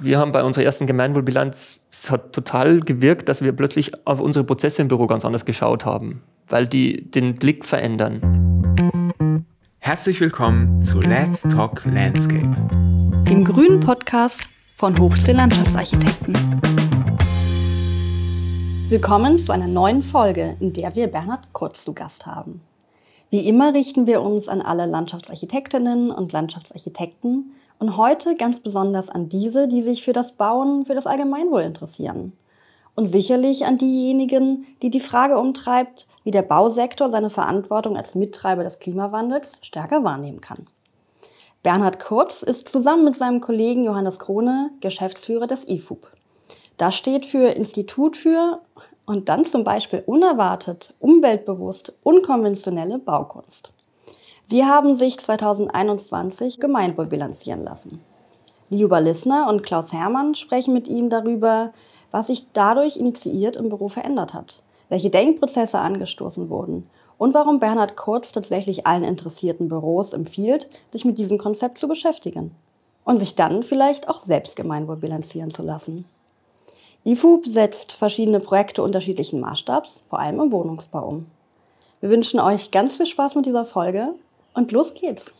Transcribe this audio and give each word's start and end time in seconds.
wir 0.00 0.18
haben 0.18 0.32
bei 0.32 0.44
unserer 0.44 0.64
ersten 0.64 0.86
Gemeinwohlbilanz, 0.86 1.80
es 1.90 2.10
hat 2.10 2.32
total 2.32 2.80
gewirkt, 2.80 3.28
dass 3.28 3.42
wir 3.42 3.52
plötzlich 3.52 4.06
auf 4.06 4.20
unsere 4.20 4.44
Prozesse 4.44 4.82
im 4.82 4.88
Büro 4.88 5.06
ganz 5.06 5.24
anders 5.24 5.44
geschaut 5.44 5.84
haben, 5.84 6.22
weil 6.46 6.66
die 6.66 7.10
den 7.10 7.34
Blick 7.34 7.64
verändern. 7.64 8.20
Herzlich 9.80 10.20
willkommen 10.20 10.82
zu 10.82 11.00
Let's 11.00 11.42
Talk 11.42 11.84
Landscape, 11.84 12.54
dem 13.28 13.44
grünen 13.44 13.80
Podcast 13.80 14.48
von 14.76 14.96
Hochsee 14.98 15.32
Landschaftsarchitekten. 15.32 16.34
Willkommen 18.88 19.38
zu 19.38 19.52
einer 19.52 19.66
neuen 19.66 20.02
Folge, 20.02 20.56
in 20.60 20.72
der 20.72 20.94
wir 20.94 21.08
Bernhard 21.08 21.52
Kurz 21.52 21.82
zu 21.82 21.92
Gast 21.92 22.24
haben. 22.24 22.60
Wie 23.30 23.46
immer 23.46 23.74
richten 23.74 24.06
wir 24.06 24.22
uns 24.22 24.48
an 24.48 24.62
alle 24.62 24.86
Landschaftsarchitektinnen 24.86 26.10
und 26.10 26.32
Landschaftsarchitekten 26.32 27.52
und 27.78 27.96
heute 27.96 28.36
ganz 28.36 28.60
besonders 28.60 29.08
an 29.08 29.28
diese, 29.28 29.68
die 29.68 29.82
sich 29.82 30.04
für 30.04 30.12
das 30.12 30.32
Bauen, 30.32 30.84
für 30.84 30.94
das 30.94 31.06
Allgemeinwohl 31.06 31.62
interessieren. 31.62 32.32
Und 32.94 33.06
sicherlich 33.06 33.64
an 33.64 33.78
diejenigen, 33.78 34.66
die 34.82 34.90
die 34.90 35.00
Frage 35.00 35.38
umtreibt, 35.38 36.08
wie 36.24 36.32
der 36.32 36.42
Bausektor 36.42 37.10
seine 37.10 37.30
Verantwortung 37.30 37.96
als 37.96 38.14
Mittreiber 38.14 38.64
des 38.64 38.80
Klimawandels 38.80 39.58
stärker 39.62 40.02
wahrnehmen 40.02 40.40
kann. 40.40 40.66
Bernhard 41.62 42.00
Kurz 42.00 42.42
ist 42.42 42.68
zusammen 42.68 43.04
mit 43.04 43.14
seinem 43.14 43.40
Kollegen 43.40 43.84
Johannes 43.84 44.18
Krone 44.18 44.70
Geschäftsführer 44.80 45.46
des 45.46 45.68
IFUB. 45.68 46.08
Das 46.76 46.96
steht 46.96 47.26
für 47.26 47.48
Institut 47.48 48.16
für 48.16 48.60
und 49.06 49.28
dann 49.28 49.44
zum 49.44 49.64
Beispiel 49.64 50.02
unerwartet, 50.06 50.94
umweltbewusst, 51.00 51.94
unkonventionelle 52.02 52.98
Baukunst. 52.98 53.72
Sie 54.50 54.64
haben 54.64 54.94
sich 54.94 55.18
2021 55.18 56.58
Gemeinwohl 56.58 57.04
bilanzieren 57.04 57.64
lassen. 57.64 58.00
Liuba 58.70 58.98
Lissner 58.98 59.46
und 59.46 59.62
Klaus 59.62 59.92
Hermann 59.92 60.34
sprechen 60.34 60.72
mit 60.72 60.88
ihm 60.88 61.10
darüber, 61.10 61.74
was 62.10 62.28
sich 62.28 62.46
dadurch 62.54 62.96
initiiert 62.96 63.56
im 63.56 63.68
Büro 63.68 63.88
verändert 63.88 64.32
hat, 64.32 64.62
welche 64.88 65.10
Denkprozesse 65.10 65.78
angestoßen 65.78 66.48
wurden 66.48 66.88
und 67.18 67.34
warum 67.34 67.60
Bernhard 67.60 67.98
Kurz 67.98 68.32
tatsächlich 68.32 68.86
allen 68.86 69.04
interessierten 69.04 69.68
Büros 69.68 70.14
empfiehlt, 70.14 70.70
sich 70.92 71.04
mit 71.04 71.18
diesem 71.18 71.36
Konzept 71.36 71.76
zu 71.76 71.86
beschäftigen 71.86 72.52
und 73.04 73.18
sich 73.18 73.34
dann 73.34 73.64
vielleicht 73.64 74.08
auch 74.08 74.20
selbst 74.20 74.56
Gemeinwohl 74.56 74.96
bilanzieren 74.96 75.50
zu 75.50 75.62
lassen. 75.62 76.06
IFUB 77.04 77.44
setzt 77.44 77.92
verschiedene 77.92 78.40
Projekte 78.40 78.82
unterschiedlichen 78.82 79.40
Maßstabs, 79.40 80.04
vor 80.08 80.20
allem 80.20 80.40
im 80.40 80.52
Wohnungsbau 80.52 81.06
um. 81.06 81.26
Wir 82.00 82.08
wünschen 82.08 82.40
euch 82.40 82.70
ganz 82.70 82.96
viel 82.96 83.04
Spaß 83.04 83.34
mit 83.34 83.44
dieser 83.44 83.66
Folge 83.66 84.14
und 84.58 84.72
los 84.72 84.92
geht's. 84.94 85.32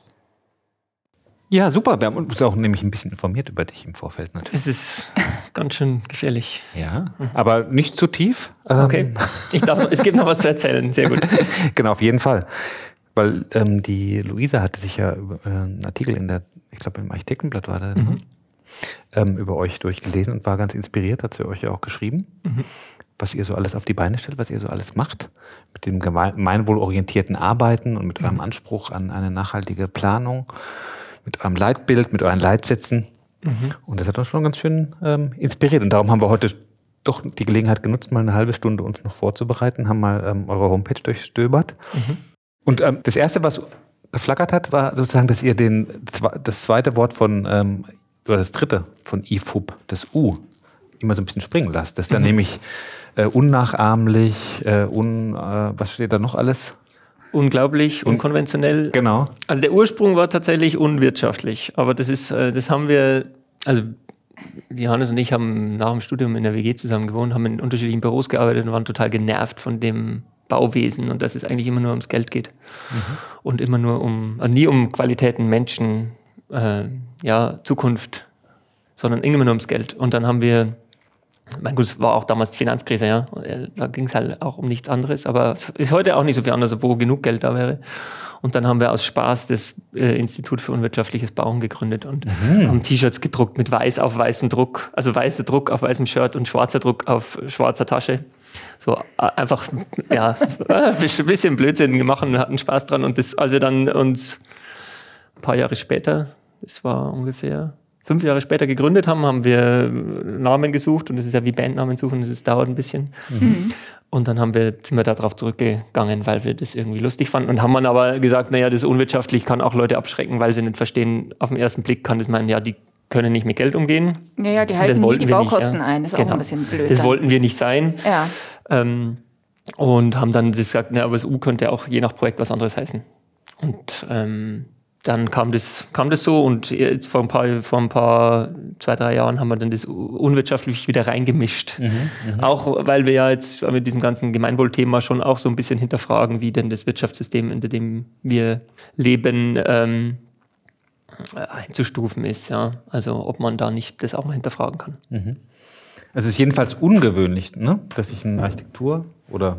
Ja, 1.50 1.70
super. 1.70 1.98
Wir 1.98 2.06
haben 2.06 2.16
uns 2.16 2.40
auch 2.42 2.54
nämlich 2.54 2.82
ein 2.82 2.90
bisschen 2.90 3.10
informiert 3.10 3.48
über 3.48 3.64
dich 3.64 3.84
im 3.86 3.94
Vorfeld. 3.94 4.34
Natürlich. 4.34 4.54
Es 4.54 4.66
ist 4.66 5.10
ganz 5.54 5.74
schön 5.74 6.02
gefährlich. 6.06 6.62
Ja, 6.74 7.06
aber 7.32 7.64
nicht 7.64 7.96
zu 7.96 8.06
tief. 8.06 8.52
Okay. 8.64 9.00
Ähm. 9.00 9.14
Ich 9.52 9.62
darf, 9.62 9.90
es 9.90 10.02
gibt 10.02 10.16
noch 10.16 10.26
was 10.26 10.38
zu 10.38 10.48
erzählen. 10.48 10.92
Sehr 10.92 11.08
gut. 11.08 11.20
genau, 11.74 11.92
auf 11.92 12.02
jeden 12.02 12.20
Fall. 12.20 12.46
Weil 13.14 13.46
ähm, 13.54 13.82
die 13.82 14.20
Luisa 14.20 14.60
hatte 14.60 14.78
sich 14.78 14.98
ja 14.98 15.12
äh, 15.12 15.16
einen 15.44 15.84
Artikel 15.86 16.16
in 16.16 16.28
der, 16.28 16.42
ich 16.70 16.78
glaube 16.78 17.00
im 17.00 17.10
Architektenblatt 17.10 17.66
war 17.66 17.80
da, 17.80 17.94
mhm. 17.94 18.22
ähm, 19.14 19.36
über 19.38 19.56
euch 19.56 19.78
durchgelesen 19.78 20.34
und 20.34 20.46
war 20.46 20.58
ganz 20.58 20.74
inspiriert, 20.74 21.22
hat 21.22 21.32
sie 21.32 21.46
euch 21.46 21.62
ja 21.62 21.70
auch 21.70 21.80
geschrieben. 21.80 22.26
Mhm 22.44 22.64
was 23.18 23.34
ihr 23.34 23.44
so 23.44 23.54
alles 23.54 23.74
auf 23.74 23.84
die 23.84 23.94
Beine 23.94 24.18
stellt, 24.18 24.38
was 24.38 24.50
ihr 24.50 24.60
so 24.60 24.68
alles 24.68 24.94
macht, 24.94 25.30
mit 25.72 25.86
dem 25.86 26.00
gemeinwohlorientierten 26.00 27.36
Arbeiten 27.36 27.96
und 27.96 28.06
mit 28.06 28.22
eurem 28.22 28.34
mhm. 28.34 28.40
Anspruch 28.40 28.90
an 28.90 29.10
eine 29.10 29.30
nachhaltige 29.30 29.88
Planung, 29.88 30.46
mit 31.24 31.40
eurem 31.40 31.56
Leitbild, 31.56 32.12
mit 32.12 32.22
euren 32.22 32.40
Leitsätzen. 32.40 33.08
Mhm. 33.42 33.74
Und 33.86 34.00
das 34.00 34.08
hat 34.08 34.18
uns 34.18 34.28
schon 34.28 34.44
ganz 34.44 34.56
schön 34.56 34.94
ähm, 35.02 35.32
inspiriert. 35.36 35.82
Und 35.82 35.90
darum 35.90 36.10
haben 36.10 36.20
wir 36.20 36.28
heute 36.28 36.48
doch 37.04 37.22
die 37.22 37.44
Gelegenheit 37.44 37.82
genutzt, 37.82 38.12
mal 38.12 38.20
eine 38.20 38.34
halbe 38.34 38.52
Stunde 38.52 38.82
uns 38.82 39.02
noch 39.02 39.14
vorzubereiten, 39.14 39.88
haben 39.88 40.00
mal 40.00 40.24
ähm, 40.26 40.48
eure 40.48 40.70
Homepage 40.70 41.00
durchstöbert. 41.02 41.74
Mhm. 41.94 42.16
Und 42.64 42.80
ähm, 42.80 43.00
das 43.02 43.16
Erste, 43.16 43.42
was 43.42 43.60
geflackert 44.12 44.52
hat, 44.52 44.72
war 44.72 44.96
sozusagen, 44.96 45.26
dass 45.26 45.42
ihr 45.42 45.54
den, 45.54 45.88
das 46.44 46.62
zweite 46.62 46.96
Wort 46.96 47.14
von, 47.14 47.46
ähm, 47.50 47.84
oder 48.26 48.38
das 48.38 48.52
dritte 48.52 48.84
von 49.04 49.24
IFUB, 49.24 49.74
das 49.86 50.08
U, 50.14 50.36
immer 50.98 51.14
so 51.14 51.22
ein 51.22 51.24
bisschen 51.24 51.42
springen 51.42 51.72
lasst. 51.72 51.98
Das 51.98 52.06
ist 52.06 52.12
dann 52.12 52.22
mhm. 52.22 52.28
nämlich 52.28 52.60
äh, 53.18 53.26
unnachahmlich, 53.26 54.64
äh, 54.64 54.84
un, 54.84 55.34
äh, 55.34 55.72
was 55.76 55.92
steht 55.92 56.12
da 56.12 56.18
noch 56.18 56.34
alles? 56.34 56.74
Unglaublich, 57.32 58.06
unkonventionell. 58.06 58.90
Genau. 58.90 59.28
Also 59.48 59.60
der 59.60 59.72
Ursprung 59.72 60.16
war 60.16 60.30
tatsächlich 60.30 60.78
unwirtschaftlich, 60.78 61.72
aber 61.76 61.94
das 61.94 62.08
ist, 62.08 62.30
äh, 62.30 62.52
das 62.52 62.70
haben 62.70 62.88
wir, 62.88 63.26
also 63.64 63.82
Johannes 64.74 65.10
und 65.10 65.18
ich 65.18 65.32
haben 65.32 65.76
nach 65.76 65.90
dem 65.90 66.00
Studium 66.00 66.36
in 66.36 66.44
der 66.44 66.54
WG 66.54 66.76
zusammen 66.76 67.08
gewohnt, 67.08 67.34
haben 67.34 67.44
in 67.44 67.60
unterschiedlichen 67.60 68.00
Büros 68.00 68.28
gearbeitet 68.28 68.64
und 68.64 68.72
waren 68.72 68.84
total 68.84 69.10
genervt 69.10 69.60
von 69.60 69.80
dem 69.80 70.22
Bauwesen 70.48 71.10
und 71.10 71.20
dass 71.20 71.34
es 71.34 71.44
eigentlich 71.44 71.66
immer 71.66 71.80
nur 71.80 71.90
ums 71.90 72.08
Geld 72.08 72.30
geht 72.30 72.50
mhm. 72.90 73.18
und 73.42 73.60
immer 73.60 73.78
nur 73.78 74.00
um, 74.00 74.36
also 74.38 74.52
nie 74.52 74.66
um 74.66 74.92
Qualitäten, 74.92 75.48
Menschen, 75.48 76.12
äh, 76.50 76.84
ja, 77.22 77.58
Zukunft, 77.64 78.26
sondern 78.94 79.22
immer 79.22 79.38
nur 79.38 79.48
ums 79.48 79.68
Geld. 79.68 79.92
Und 79.92 80.14
dann 80.14 80.26
haben 80.26 80.40
wir 80.40 80.76
mein 81.60 81.74
gut, 81.74 81.86
es 81.86 82.00
war 82.00 82.14
auch 82.14 82.24
damals 82.24 82.56
Finanzkrise, 82.56 83.06
ja. 83.06 83.26
Da 83.76 83.86
ging 83.86 84.06
es 84.06 84.14
halt 84.14 84.40
auch 84.42 84.58
um 84.58 84.68
nichts 84.68 84.88
anderes, 84.88 85.26
aber 85.26 85.54
es 85.54 85.70
ist 85.76 85.92
heute 85.92 86.16
auch 86.16 86.24
nicht 86.24 86.36
so 86.36 86.42
viel 86.42 86.52
anders, 86.52 86.72
obwohl 86.72 86.96
genug 86.96 87.22
Geld 87.22 87.44
da 87.44 87.54
wäre. 87.54 87.80
Und 88.40 88.54
dann 88.54 88.66
haben 88.66 88.80
wir 88.80 88.92
aus 88.92 89.04
Spaß 89.04 89.48
das 89.48 89.74
äh, 89.94 90.18
Institut 90.18 90.60
für 90.60 90.72
unwirtschaftliches 90.72 91.32
Bauen 91.32 91.60
gegründet 91.60 92.04
und 92.04 92.24
mhm. 92.24 92.68
haben 92.68 92.82
T-Shirts 92.82 93.20
gedruckt 93.20 93.58
mit 93.58 93.70
weiß 93.70 93.98
auf 93.98 94.16
weißem 94.16 94.48
Druck, 94.48 94.90
also 94.92 95.14
weißer 95.14 95.42
Druck 95.42 95.70
auf 95.70 95.82
weißem 95.82 96.06
Shirt 96.06 96.36
und 96.36 96.46
schwarzer 96.46 96.78
Druck 96.78 97.08
auf 97.08 97.38
schwarzer 97.48 97.86
Tasche. 97.86 98.24
So 98.78 98.94
äh, 99.18 99.30
einfach, 99.36 99.68
ja, 100.08 100.36
ein 100.68 101.26
bisschen 101.26 101.56
Blödsinn 101.56 101.98
gemacht 101.98 102.22
und 102.22 102.38
hatten 102.38 102.58
Spaß 102.58 102.86
dran. 102.86 103.04
Und 103.04 103.18
das, 103.18 103.36
als 103.36 103.50
wir 103.52 103.60
dann 103.60 103.88
uns 103.88 104.40
ein 105.36 105.42
paar 105.42 105.56
Jahre 105.56 105.74
später, 105.74 106.28
das 106.60 106.84
war 106.84 107.12
ungefähr 107.12 107.72
fünf 108.08 108.22
Jahre 108.24 108.40
später 108.40 108.66
gegründet 108.66 109.06
haben, 109.06 109.26
haben 109.26 109.44
wir 109.44 109.90
Namen 109.90 110.72
gesucht 110.72 111.10
und 111.10 111.18
es 111.18 111.26
ist 111.26 111.34
ja 111.34 111.44
wie 111.44 111.52
Bandnamen 111.52 111.98
suchen, 111.98 112.22
das 112.22 112.42
dauert 112.42 112.66
ein 112.66 112.74
bisschen. 112.74 113.12
Mhm. 113.28 113.72
Und 114.08 114.26
dann 114.26 114.40
haben 114.40 114.54
wir, 114.54 114.76
sind 114.82 114.96
wir 114.96 115.02
darauf 115.02 115.36
zurückgegangen, 115.36 116.26
weil 116.26 116.42
wir 116.42 116.54
das 116.54 116.74
irgendwie 116.74 117.00
lustig 117.00 117.28
fanden 117.28 117.50
und 117.50 117.60
haben 117.60 117.74
dann 117.74 117.84
aber 117.84 118.18
gesagt, 118.18 118.50
naja, 118.50 118.70
das 118.70 118.82
ist 118.82 118.88
unwirtschaftlich, 118.88 119.44
kann 119.44 119.60
auch 119.60 119.74
Leute 119.74 119.98
abschrecken, 119.98 120.40
weil 120.40 120.54
sie 120.54 120.62
nicht 120.62 120.78
verstehen, 120.78 121.34
auf 121.38 121.50
den 121.50 121.58
ersten 121.58 121.82
Blick 121.82 122.02
kann 122.02 122.18
das 122.18 122.28
meinen, 122.28 122.48
ja, 122.48 122.60
die 122.60 122.76
können 123.10 123.30
nicht 123.30 123.44
mit 123.44 123.56
Geld 123.56 123.74
umgehen. 123.74 124.16
Ja, 124.38 124.52
ja, 124.52 124.64
die 124.64 124.78
halten 124.78 125.02
nie 125.02 125.18
die 125.18 125.26
Baukosten 125.26 125.72
nicht, 125.72 125.80
ja. 125.80 125.86
ein, 125.86 126.02
das 126.02 126.12
ist 126.12 126.16
genau. 126.16 126.30
auch 126.30 126.32
ein 126.32 126.38
bisschen 126.38 126.64
blöd. 126.64 126.90
Das 126.90 126.98
dann. 126.98 127.06
wollten 127.06 127.28
wir 127.28 127.40
nicht 127.40 127.58
sein. 127.58 127.94
Ja. 128.06 128.26
Ähm, 128.70 129.18
und 129.76 130.18
haben 130.18 130.32
dann 130.32 130.52
gesagt, 130.52 130.92
na, 130.92 131.04
aber 131.04 131.12
das 131.12 131.26
U 131.26 131.36
könnte 131.36 131.70
auch 131.70 131.88
je 131.88 132.00
nach 132.00 132.16
Projekt 132.16 132.38
was 132.38 132.50
anderes 132.50 132.78
heißen. 132.78 133.02
Und 133.60 134.06
ähm, 134.08 134.64
dann 135.04 135.30
kam 135.30 135.52
das, 135.52 135.86
kam 135.92 136.10
das 136.10 136.24
so 136.24 136.44
und 136.44 136.70
jetzt 136.70 137.06
vor 137.06 137.22
ein 137.22 137.28
paar, 137.28 137.62
vor 137.62 137.78
ein 137.78 137.88
paar, 137.88 138.48
zwei, 138.78 138.96
drei 138.96 139.14
Jahren 139.14 139.38
haben 139.38 139.48
wir 139.48 139.56
dann 139.56 139.70
das 139.70 139.84
unwirtschaftlich 139.84 140.88
wieder 140.88 141.06
reingemischt. 141.06 141.78
Mhm, 141.78 142.10
mh. 142.36 142.42
Auch 142.42 142.86
weil 142.86 143.06
wir 143.06 143.12
ja 143.12 143.30
jetzt 143.30 143.62
mit 143.62 143.86
diesem 143.86 144.00
ganzen 144.00 144.32
Gemeinwohlthema 144.32 145.00
schon 145.00 145.22
auch 145.22 145.38
so 145.38 145.48
ein 145.48 145.56
bisschen 145.56 145.78
hinterfragen, 145.78 146.40
wie 146.40 146.52
denn 146.52 146.68
das 146.68 146.86
Wirtschaftssystem, 146.86 147.52
in 147.52 147.60
dem 147.60 148.06
wir 148.22 148.62
leben, 148.96 149.58
ähm, 149.64 150.18
einzustufen 151.34 152.24
ist. 152.24 152.48
Ja. 152.48 152.82
Also 152.88 153.26
ob 153.26 153.40
man 153.40 153.56
da 153.56 153.70
nicht 153.70 154.02
das 154.02 154.14
auch 154.14 154.24
mal 154.24 154.32
hinterfragen 154.32 154.78
kann. 154.78 154.96
Mhm. 155.10 155.36
Es 156.12 156.24
ist 156.24 156.38
jedenfalls 156.38 156.74
ungewöhnlich, 156.74 157.54
ne? 157.54 157.80
dass 157.94 158.08
sich 158.08 158.24
ein 158.24 158.40
Architektur 158.40 159.04
oder 159.30 159.58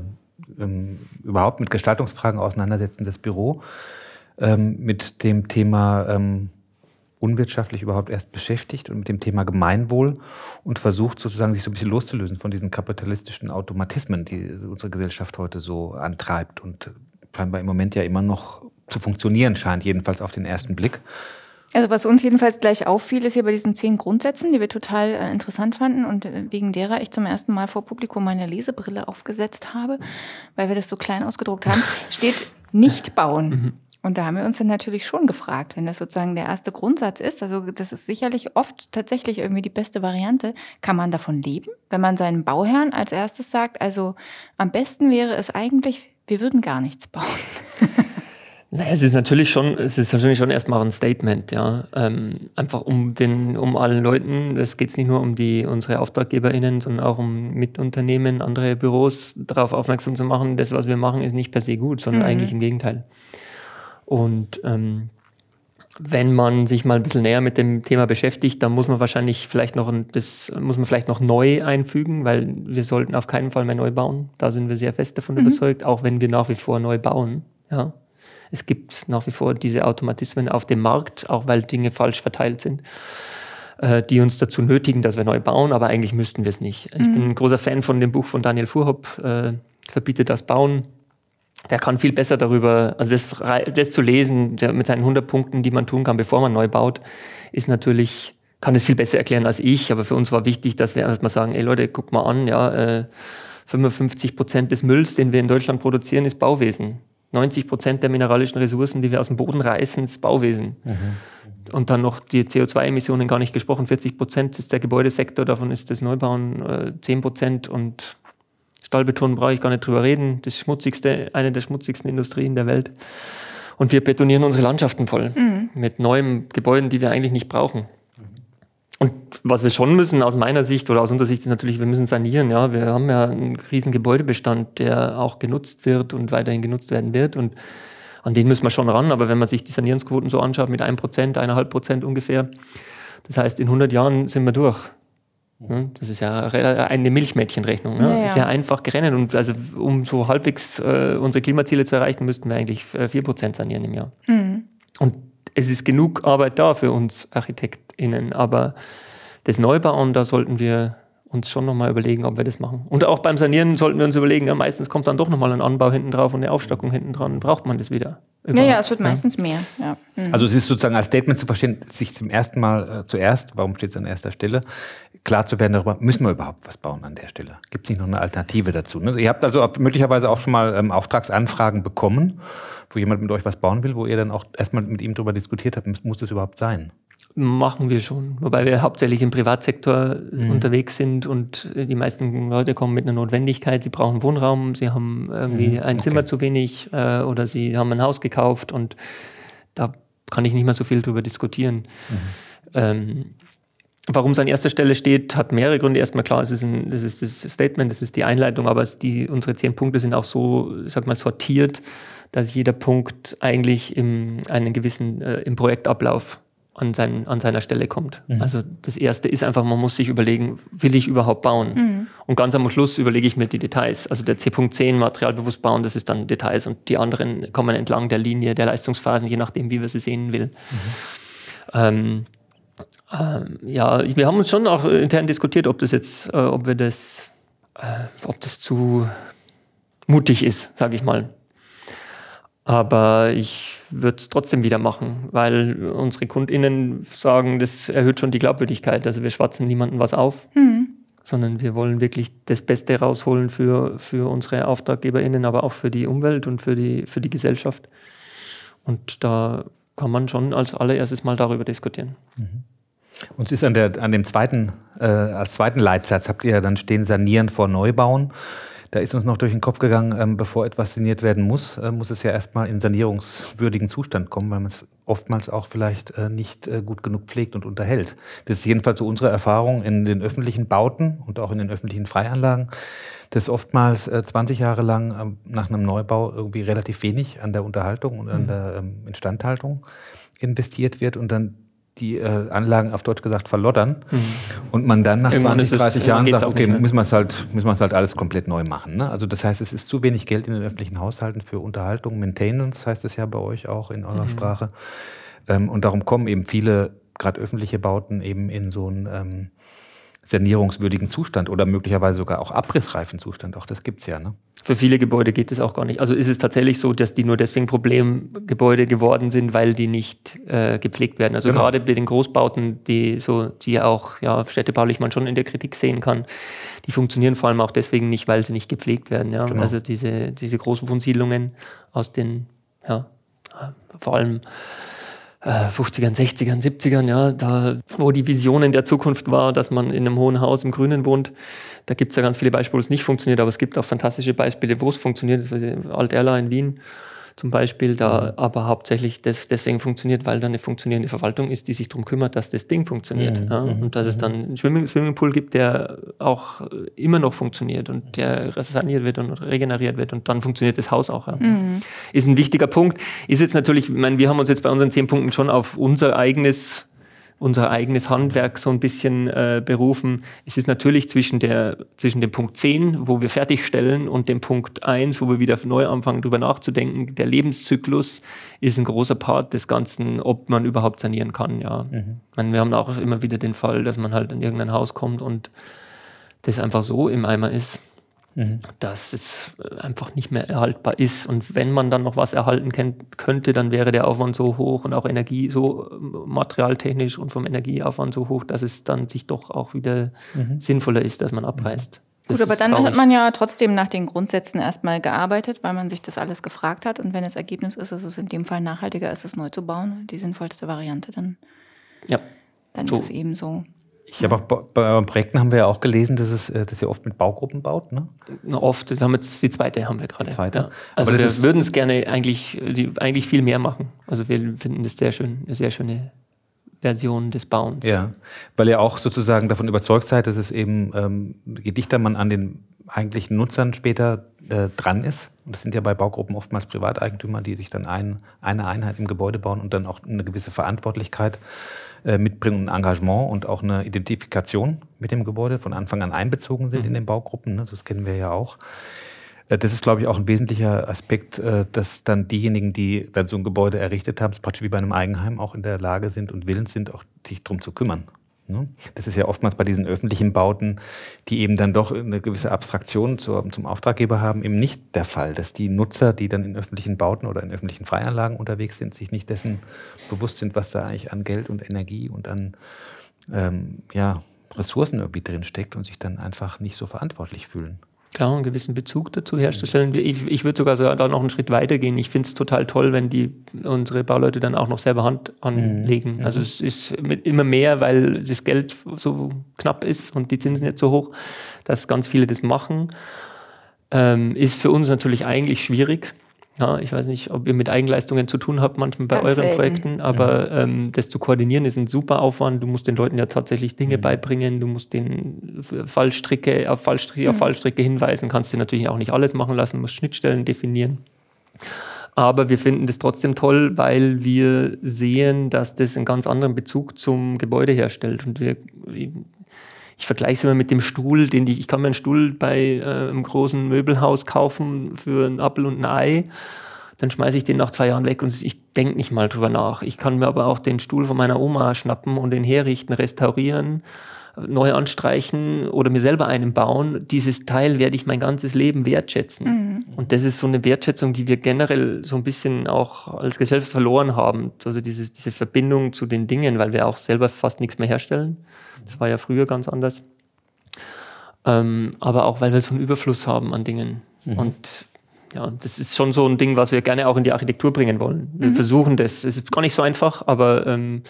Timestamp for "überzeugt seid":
429.67-430.27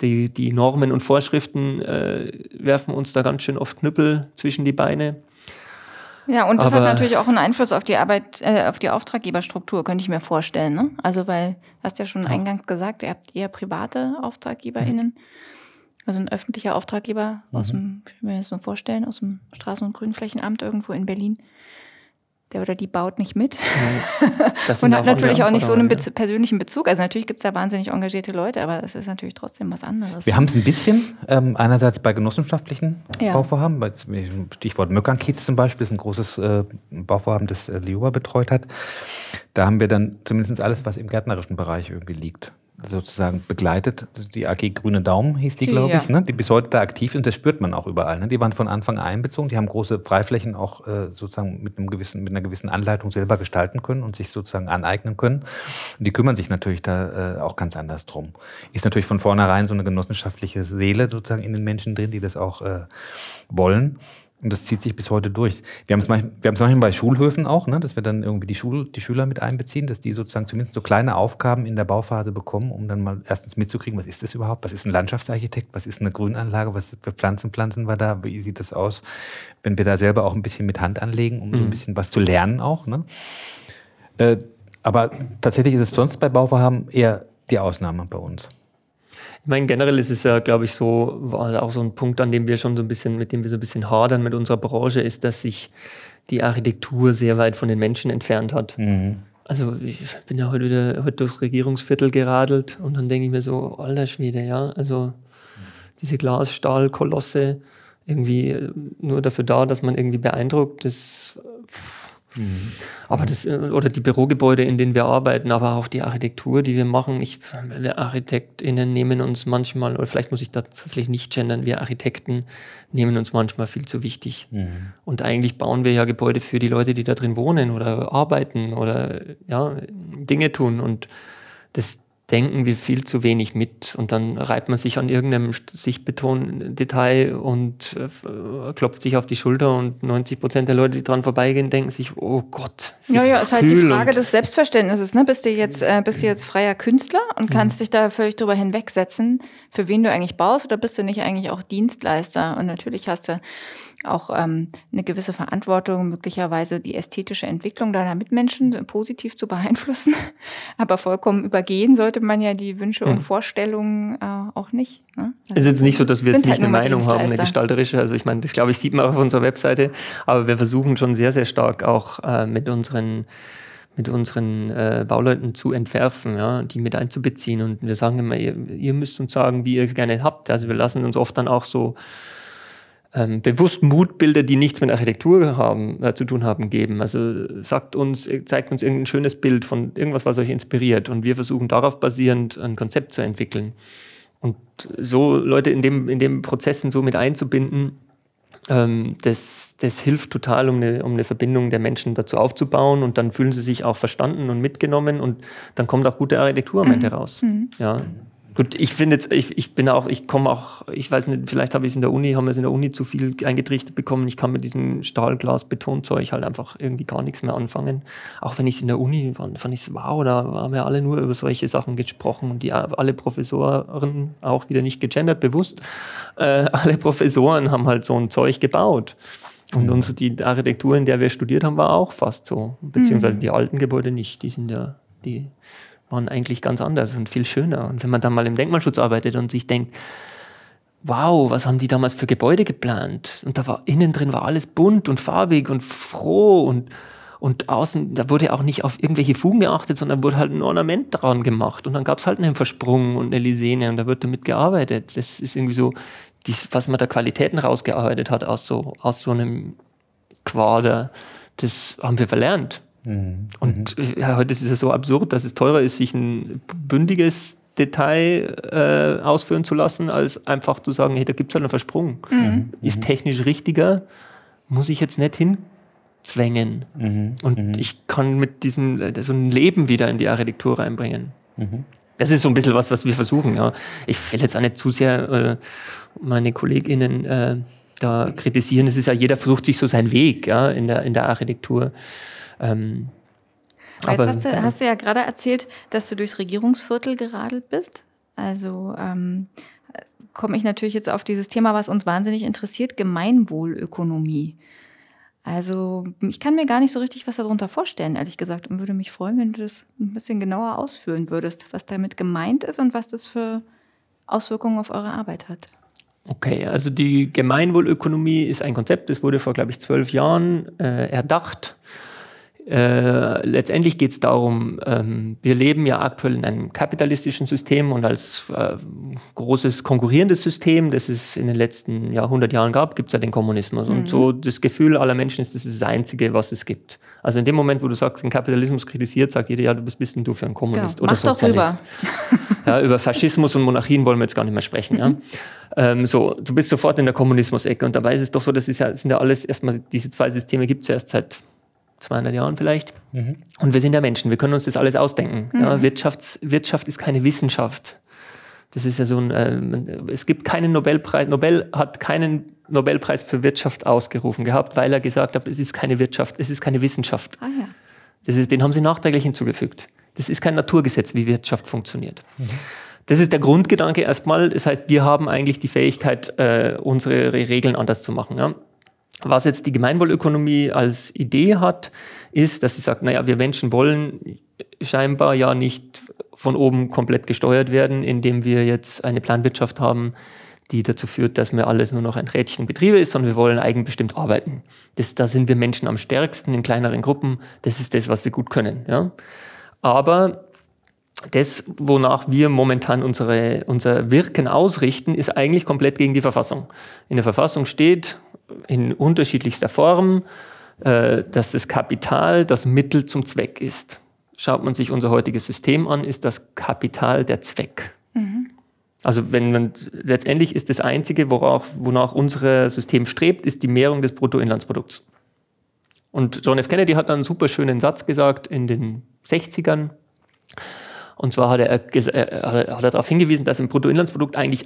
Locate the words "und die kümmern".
55.98-56.36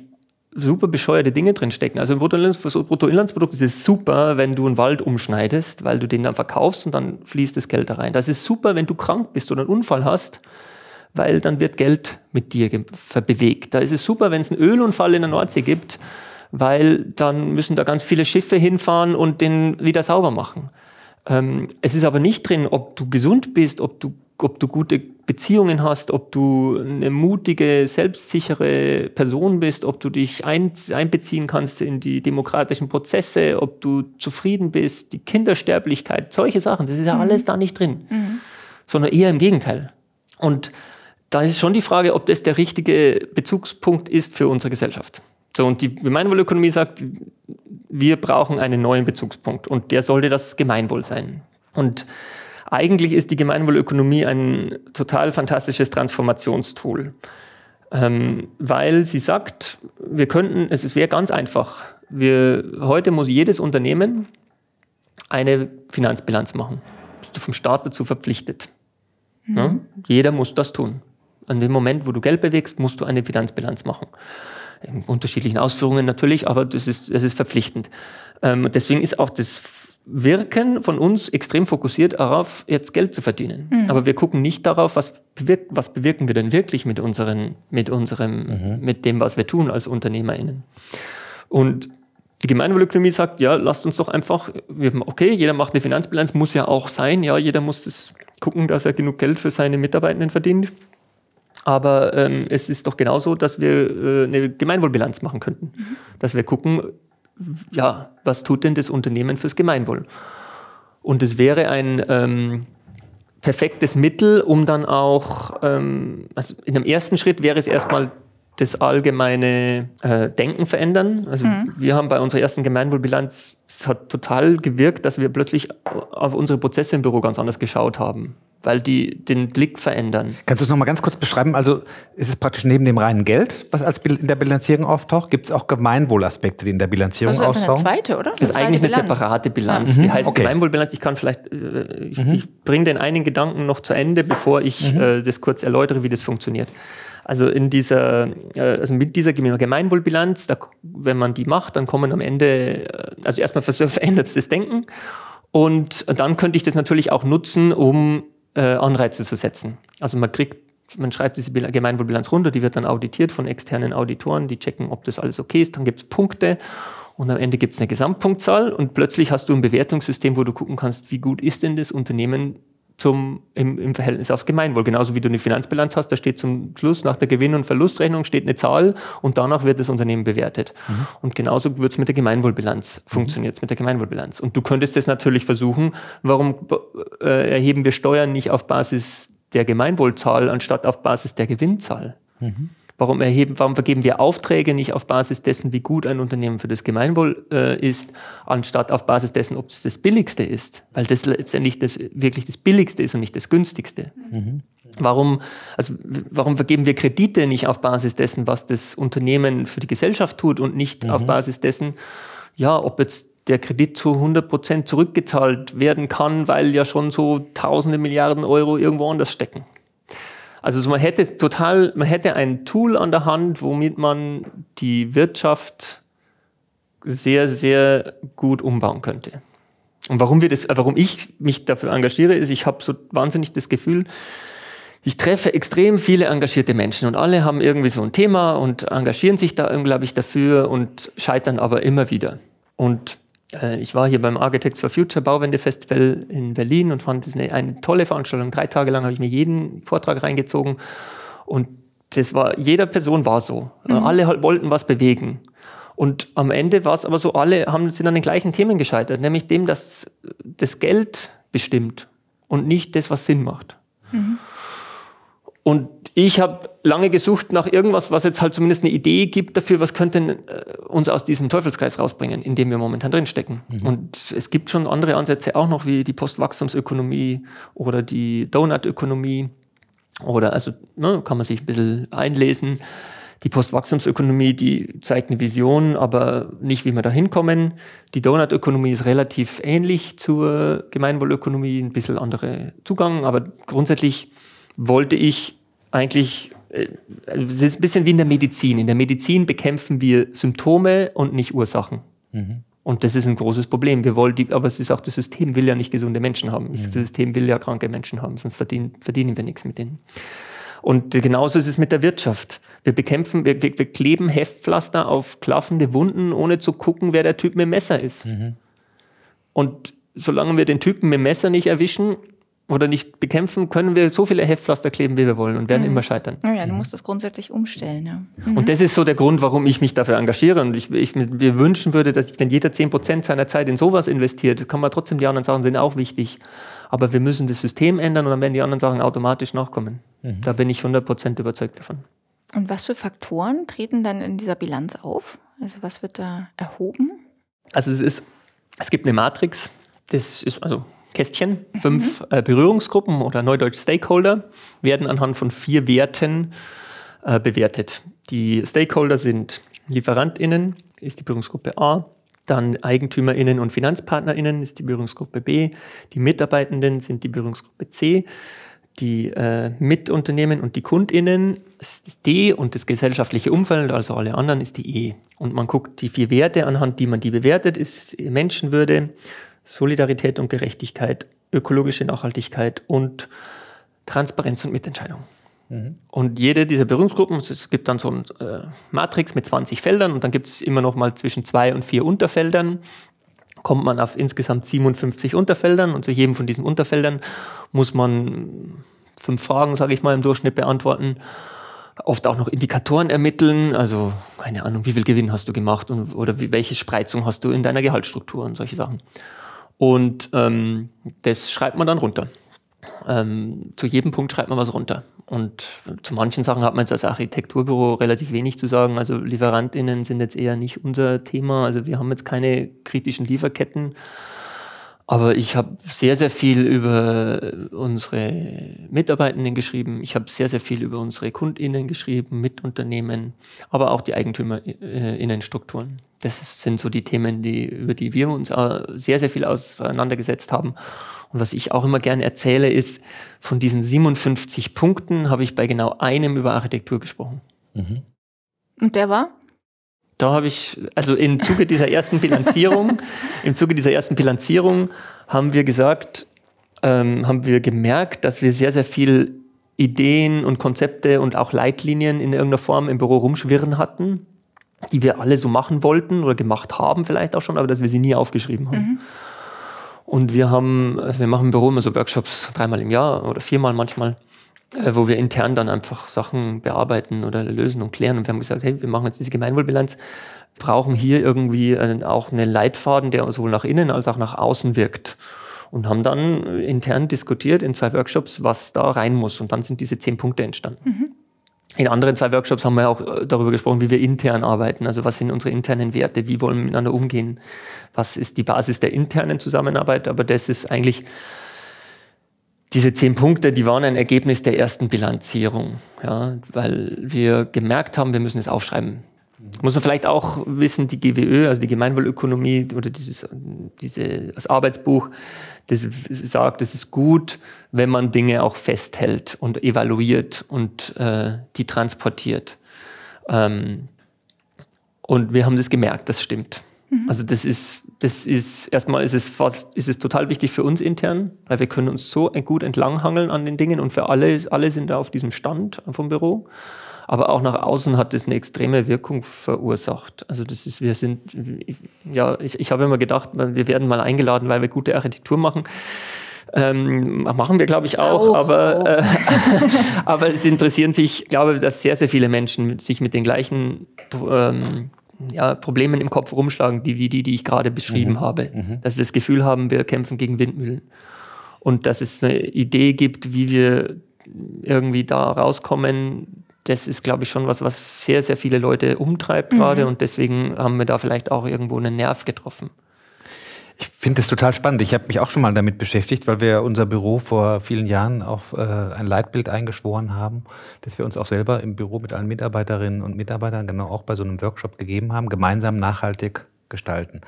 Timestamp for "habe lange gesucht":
266.38-267.50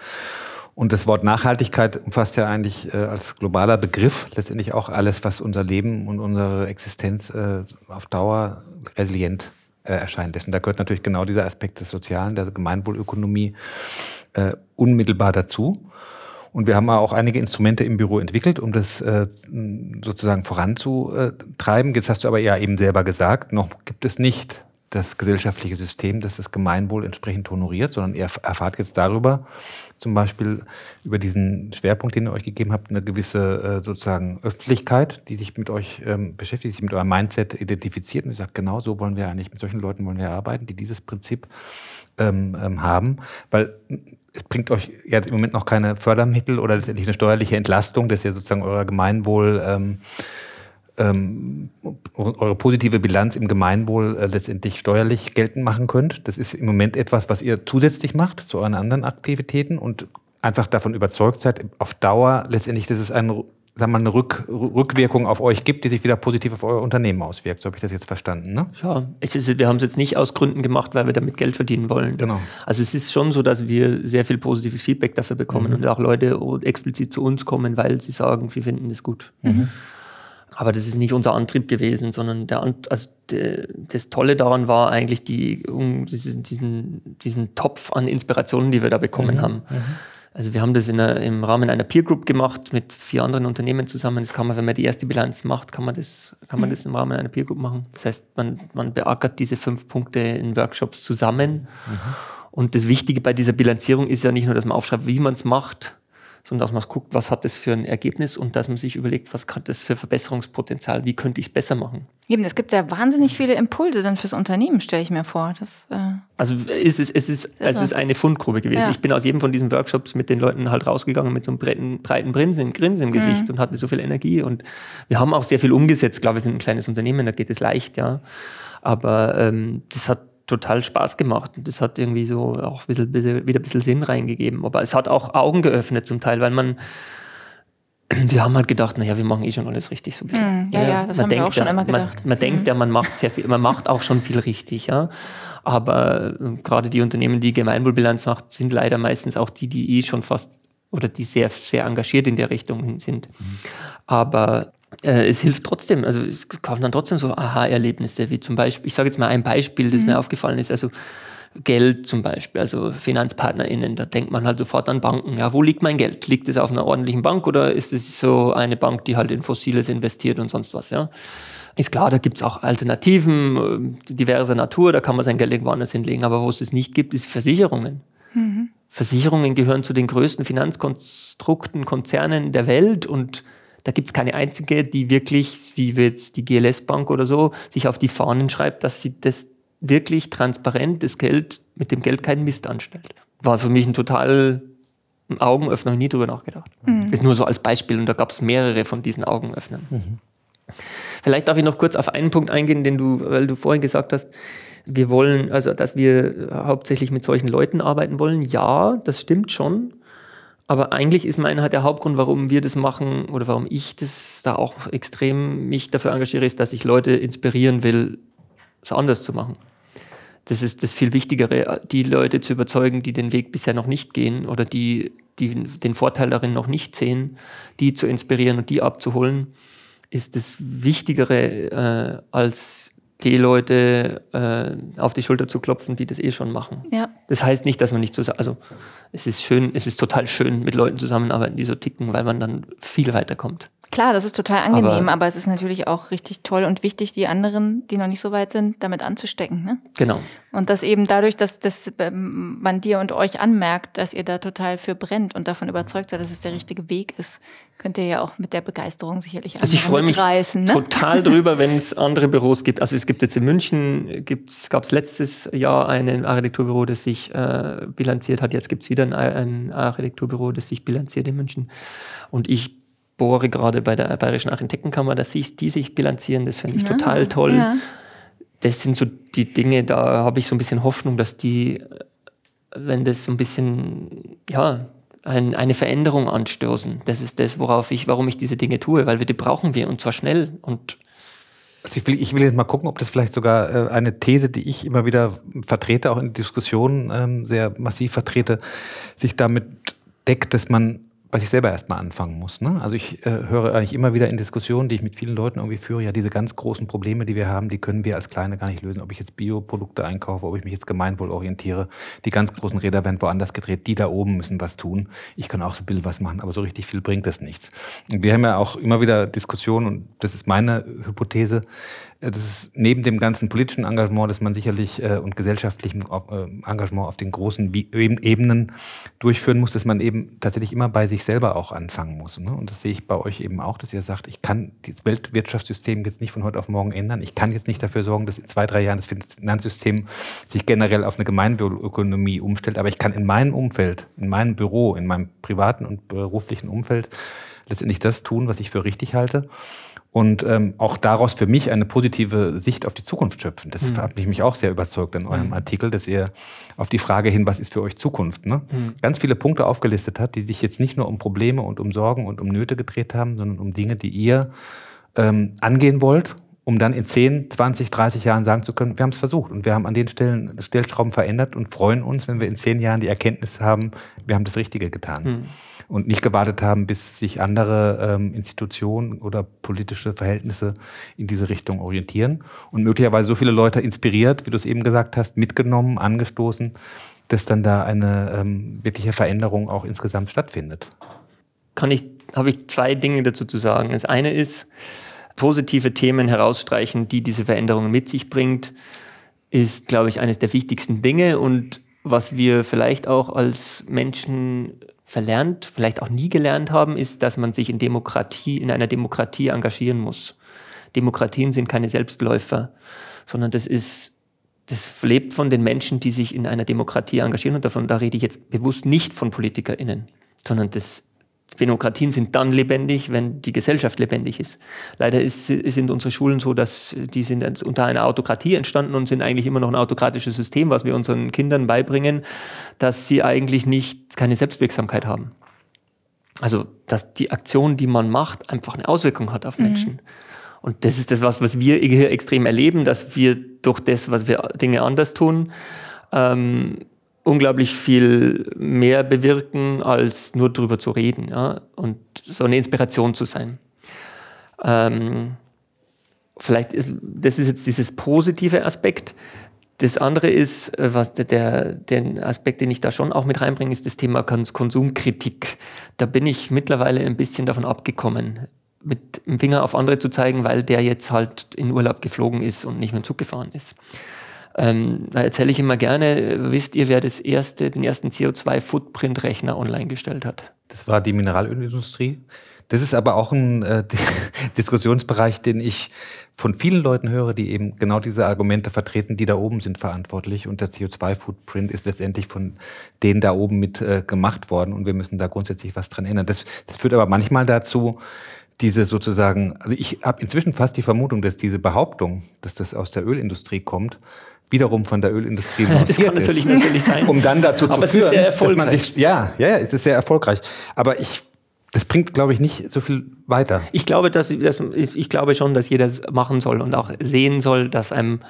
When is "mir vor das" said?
115.11-115.87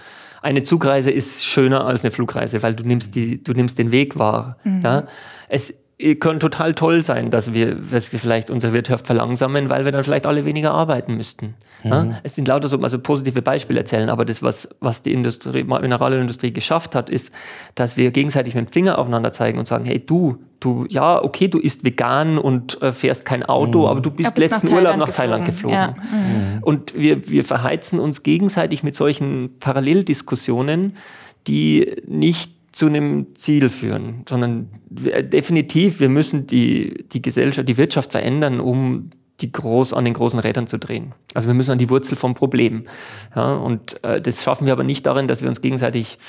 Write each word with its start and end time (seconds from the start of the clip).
eine 0.42 0.62
Zugreise 0.62 1.10
ist 1.10 1.44
schöner 1.44 1.84
als 1.84 2.04
eine 2.04 2.10
Flugreise, 2.12 2.62
weil 2.62 2.74
du 2.74 2.84
nimmst, 2.84 3.14
die, 3.14 3.42
du 3.42 3.52
nimmst 3.52 3.78
den 3.78 3.90
Weg 3.90 4.18
wahr. 4.18 4.58
Ja? 4.64 5.06
Es, 5.48 5.74
kann 6.20 6.38
total 6.38 6.74
toll 6.74 7.02
sein, 7.02 7.32
dass 7.32 7.52
wir, 7.52 7.74
dass 7.74 8.12
wir 8.12 8.20
vielleicht 8.20 8.50
unsere 8.50 8.72
Wirtschaft 8.72 9.06
verlangsamen, 9.06 9.68
weil 9.68 9.84
wir 9.84 9.90
dann 9.90 10.04
vielleicht 10.04 10.26
alle 10.26 10.44
weniger 10.44 10.70
arbeiten 10.70 11.16
müssten. 11.16 11.54
Mhm. 11.82 11.90
Ja? 11.90 12.20
Es 12.22 12.36
sind 12.36 12.46
lauter 12.46 12.68
so 12.68 12.80
also 12.80 13.00
positive 13.00 13.42
Beispiele 13.42 13.80
erzählen, 13.80 14.08
aber 14.08 14.24
das, 14.24 14.40
was, 14.40 14.68
was 14.78 15.02
die 15.02 15.12
Industrie, 15.12 15.64
Mineralindustrie 15.64 16.52
geschafft 16.52 16.94
hat, 16.94 17.10
ist, 17.10 17.34
dass 17.74 17.96
wir 17.96 18.12
gegenseitig 18.12 18.54
mit 18.54 18.68
dem 18.68 18.72
Finger 18.72 18.96
aufeinander 18.98 19.32
zeigen 19.32 19.58
und 19.58 19.66
sagen, 19.66 19.84
hey 19.84 19.98
du, 19.98 20.38
du, 20.60 20.86
ja, 20.88 21.20
okay, 21.20 21.48
du 21.48 21.58
isst 21.58 21.84
vegan 21.84 22.38
und 22.38 22.80
äh, 22.80 22.92
fährst 22.92 23.24
kein 23.24 23.44
Auto, 23.44 23.80
mhm. 23.80 23.86
aber 23.86 24.00
du 24.00 24.12
bist, 24.12 24.36
bist 24.36 24.52
letzten 24.52 24.72
Urlaub 24.72 24.98
nach 24.98 25.10
Thailand 25.10 25.46
geflogen. 25.46 25.76
Ja. 25.76 25.96
Mhm. 25.98 26.62
Und 26.62 26.94
wir, 26.94 27.28
wir 27.28 27.44
verheizen 27.44 27.98
uns 27.98 28.22
gegenseitig 28.22 28.84
mit 28.84 28.94
solchen 28.94 29.58
Paralleldiskussionen, 29.58 30.96
die 31.48 31.96
nicht 32.06 32.57
zu 32.78 32.86
einem 32.86 33.34
Ziel 33.34 33.70
führen, 33.70 34.22
sondern 34.28 34.68
wir, 34.88 35.24
definitiv, 35.24 35.98
wir 35.98 36.08
müssen 36.08 36.46
die, 36.46 37.06
die 37.10 37.20
Gesellschaft, 37.20 37.68
die 37.68 37.76
Wirtschaft 37.76 38.12
verändern, 38.12 38.60
um 38.60 39.10
die 39.40 39.50
groß 39.50 39.92
an 39.92 40.04
den 40.04 40.14
großen 40.14 40.38
Rädern 40.38 40.68
zu 40.68 40.78
drehen. 40.78 41.12
Also 41.34 41.48
wir 41.48 41.54
müssen 41.54 41.72
an 41.72 41.78
die 41.78 41.90
Wurzel 41.90 42.14
vom 42.14 42.34
Problem. 42.34 42.84
Ja, 43.34 43.56
und 43.56 44.04
äh, 44.04 44.20
das 44.20 44.44
schaffen 44.44 44.64
wir 44.64 44.72
aber 44.74 44.84
nicht 44.84 45.04
darin, 45.06 45.26
dass 45.26 45.42
wir 45.42 45.48
uns 45.48 45.60
gegenseitig 45.60 46.20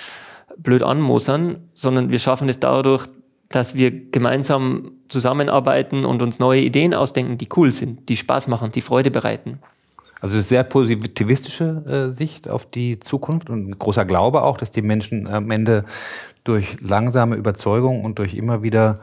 blöd 0.57 0.81
anmosern, 0.81 1.69
sondern 1.75 2.09
wir 2.09 2.17
schaffen 2.17 2.49
es 2.49 2.59
dadurch, 2.59 3.05
dass 3.49 3.75
wir 3.75 4.09
gemeinsam 4.09 4.93
zusammenarbeiten 5.07 6.03
und 6.03 6.23
uns 6.23 6.39
neue 6.39 6.61
Ideen 6.61 6.95
ausdenken, 6.95 7.37
die 7.37 7.49
cool 7.57 7.71
sind, 7.71 8.09
die 8.09 8.17
Spaß 8.17 8.47
machen, 8.47 8.71
die 8.71 8.81
Freude 8.81 9.11
bereiten. 9.11 9.59
Also 10.21 10.35
eine 10.35 10.43
sehr 10.43 10.63
positivistische 10.63 12.09
äh, 12.09 12.11
Sicht 12.11 12.49
auf 12.49 12.65
die 12.65 12.99
Zukunft 12.99 13.49
und 13.49 13.69
ein 13.69 13.79
großer 13.79 14.05
Glaube 14.05 14.43
auch, 14.43 14.57
dass 14.57 14.71
die 14.71 14.81
Menschen 14.81 15.27
am 15.27 15.49
Ende 15.51 15.85
durch 16.43 16.77
langsame 16.81 17.35
Überzeugung 17.35 18.03
und 18.03 18.19
durch 18.19 18.33
immer 18.33 18.61
wieder 18.61 18.99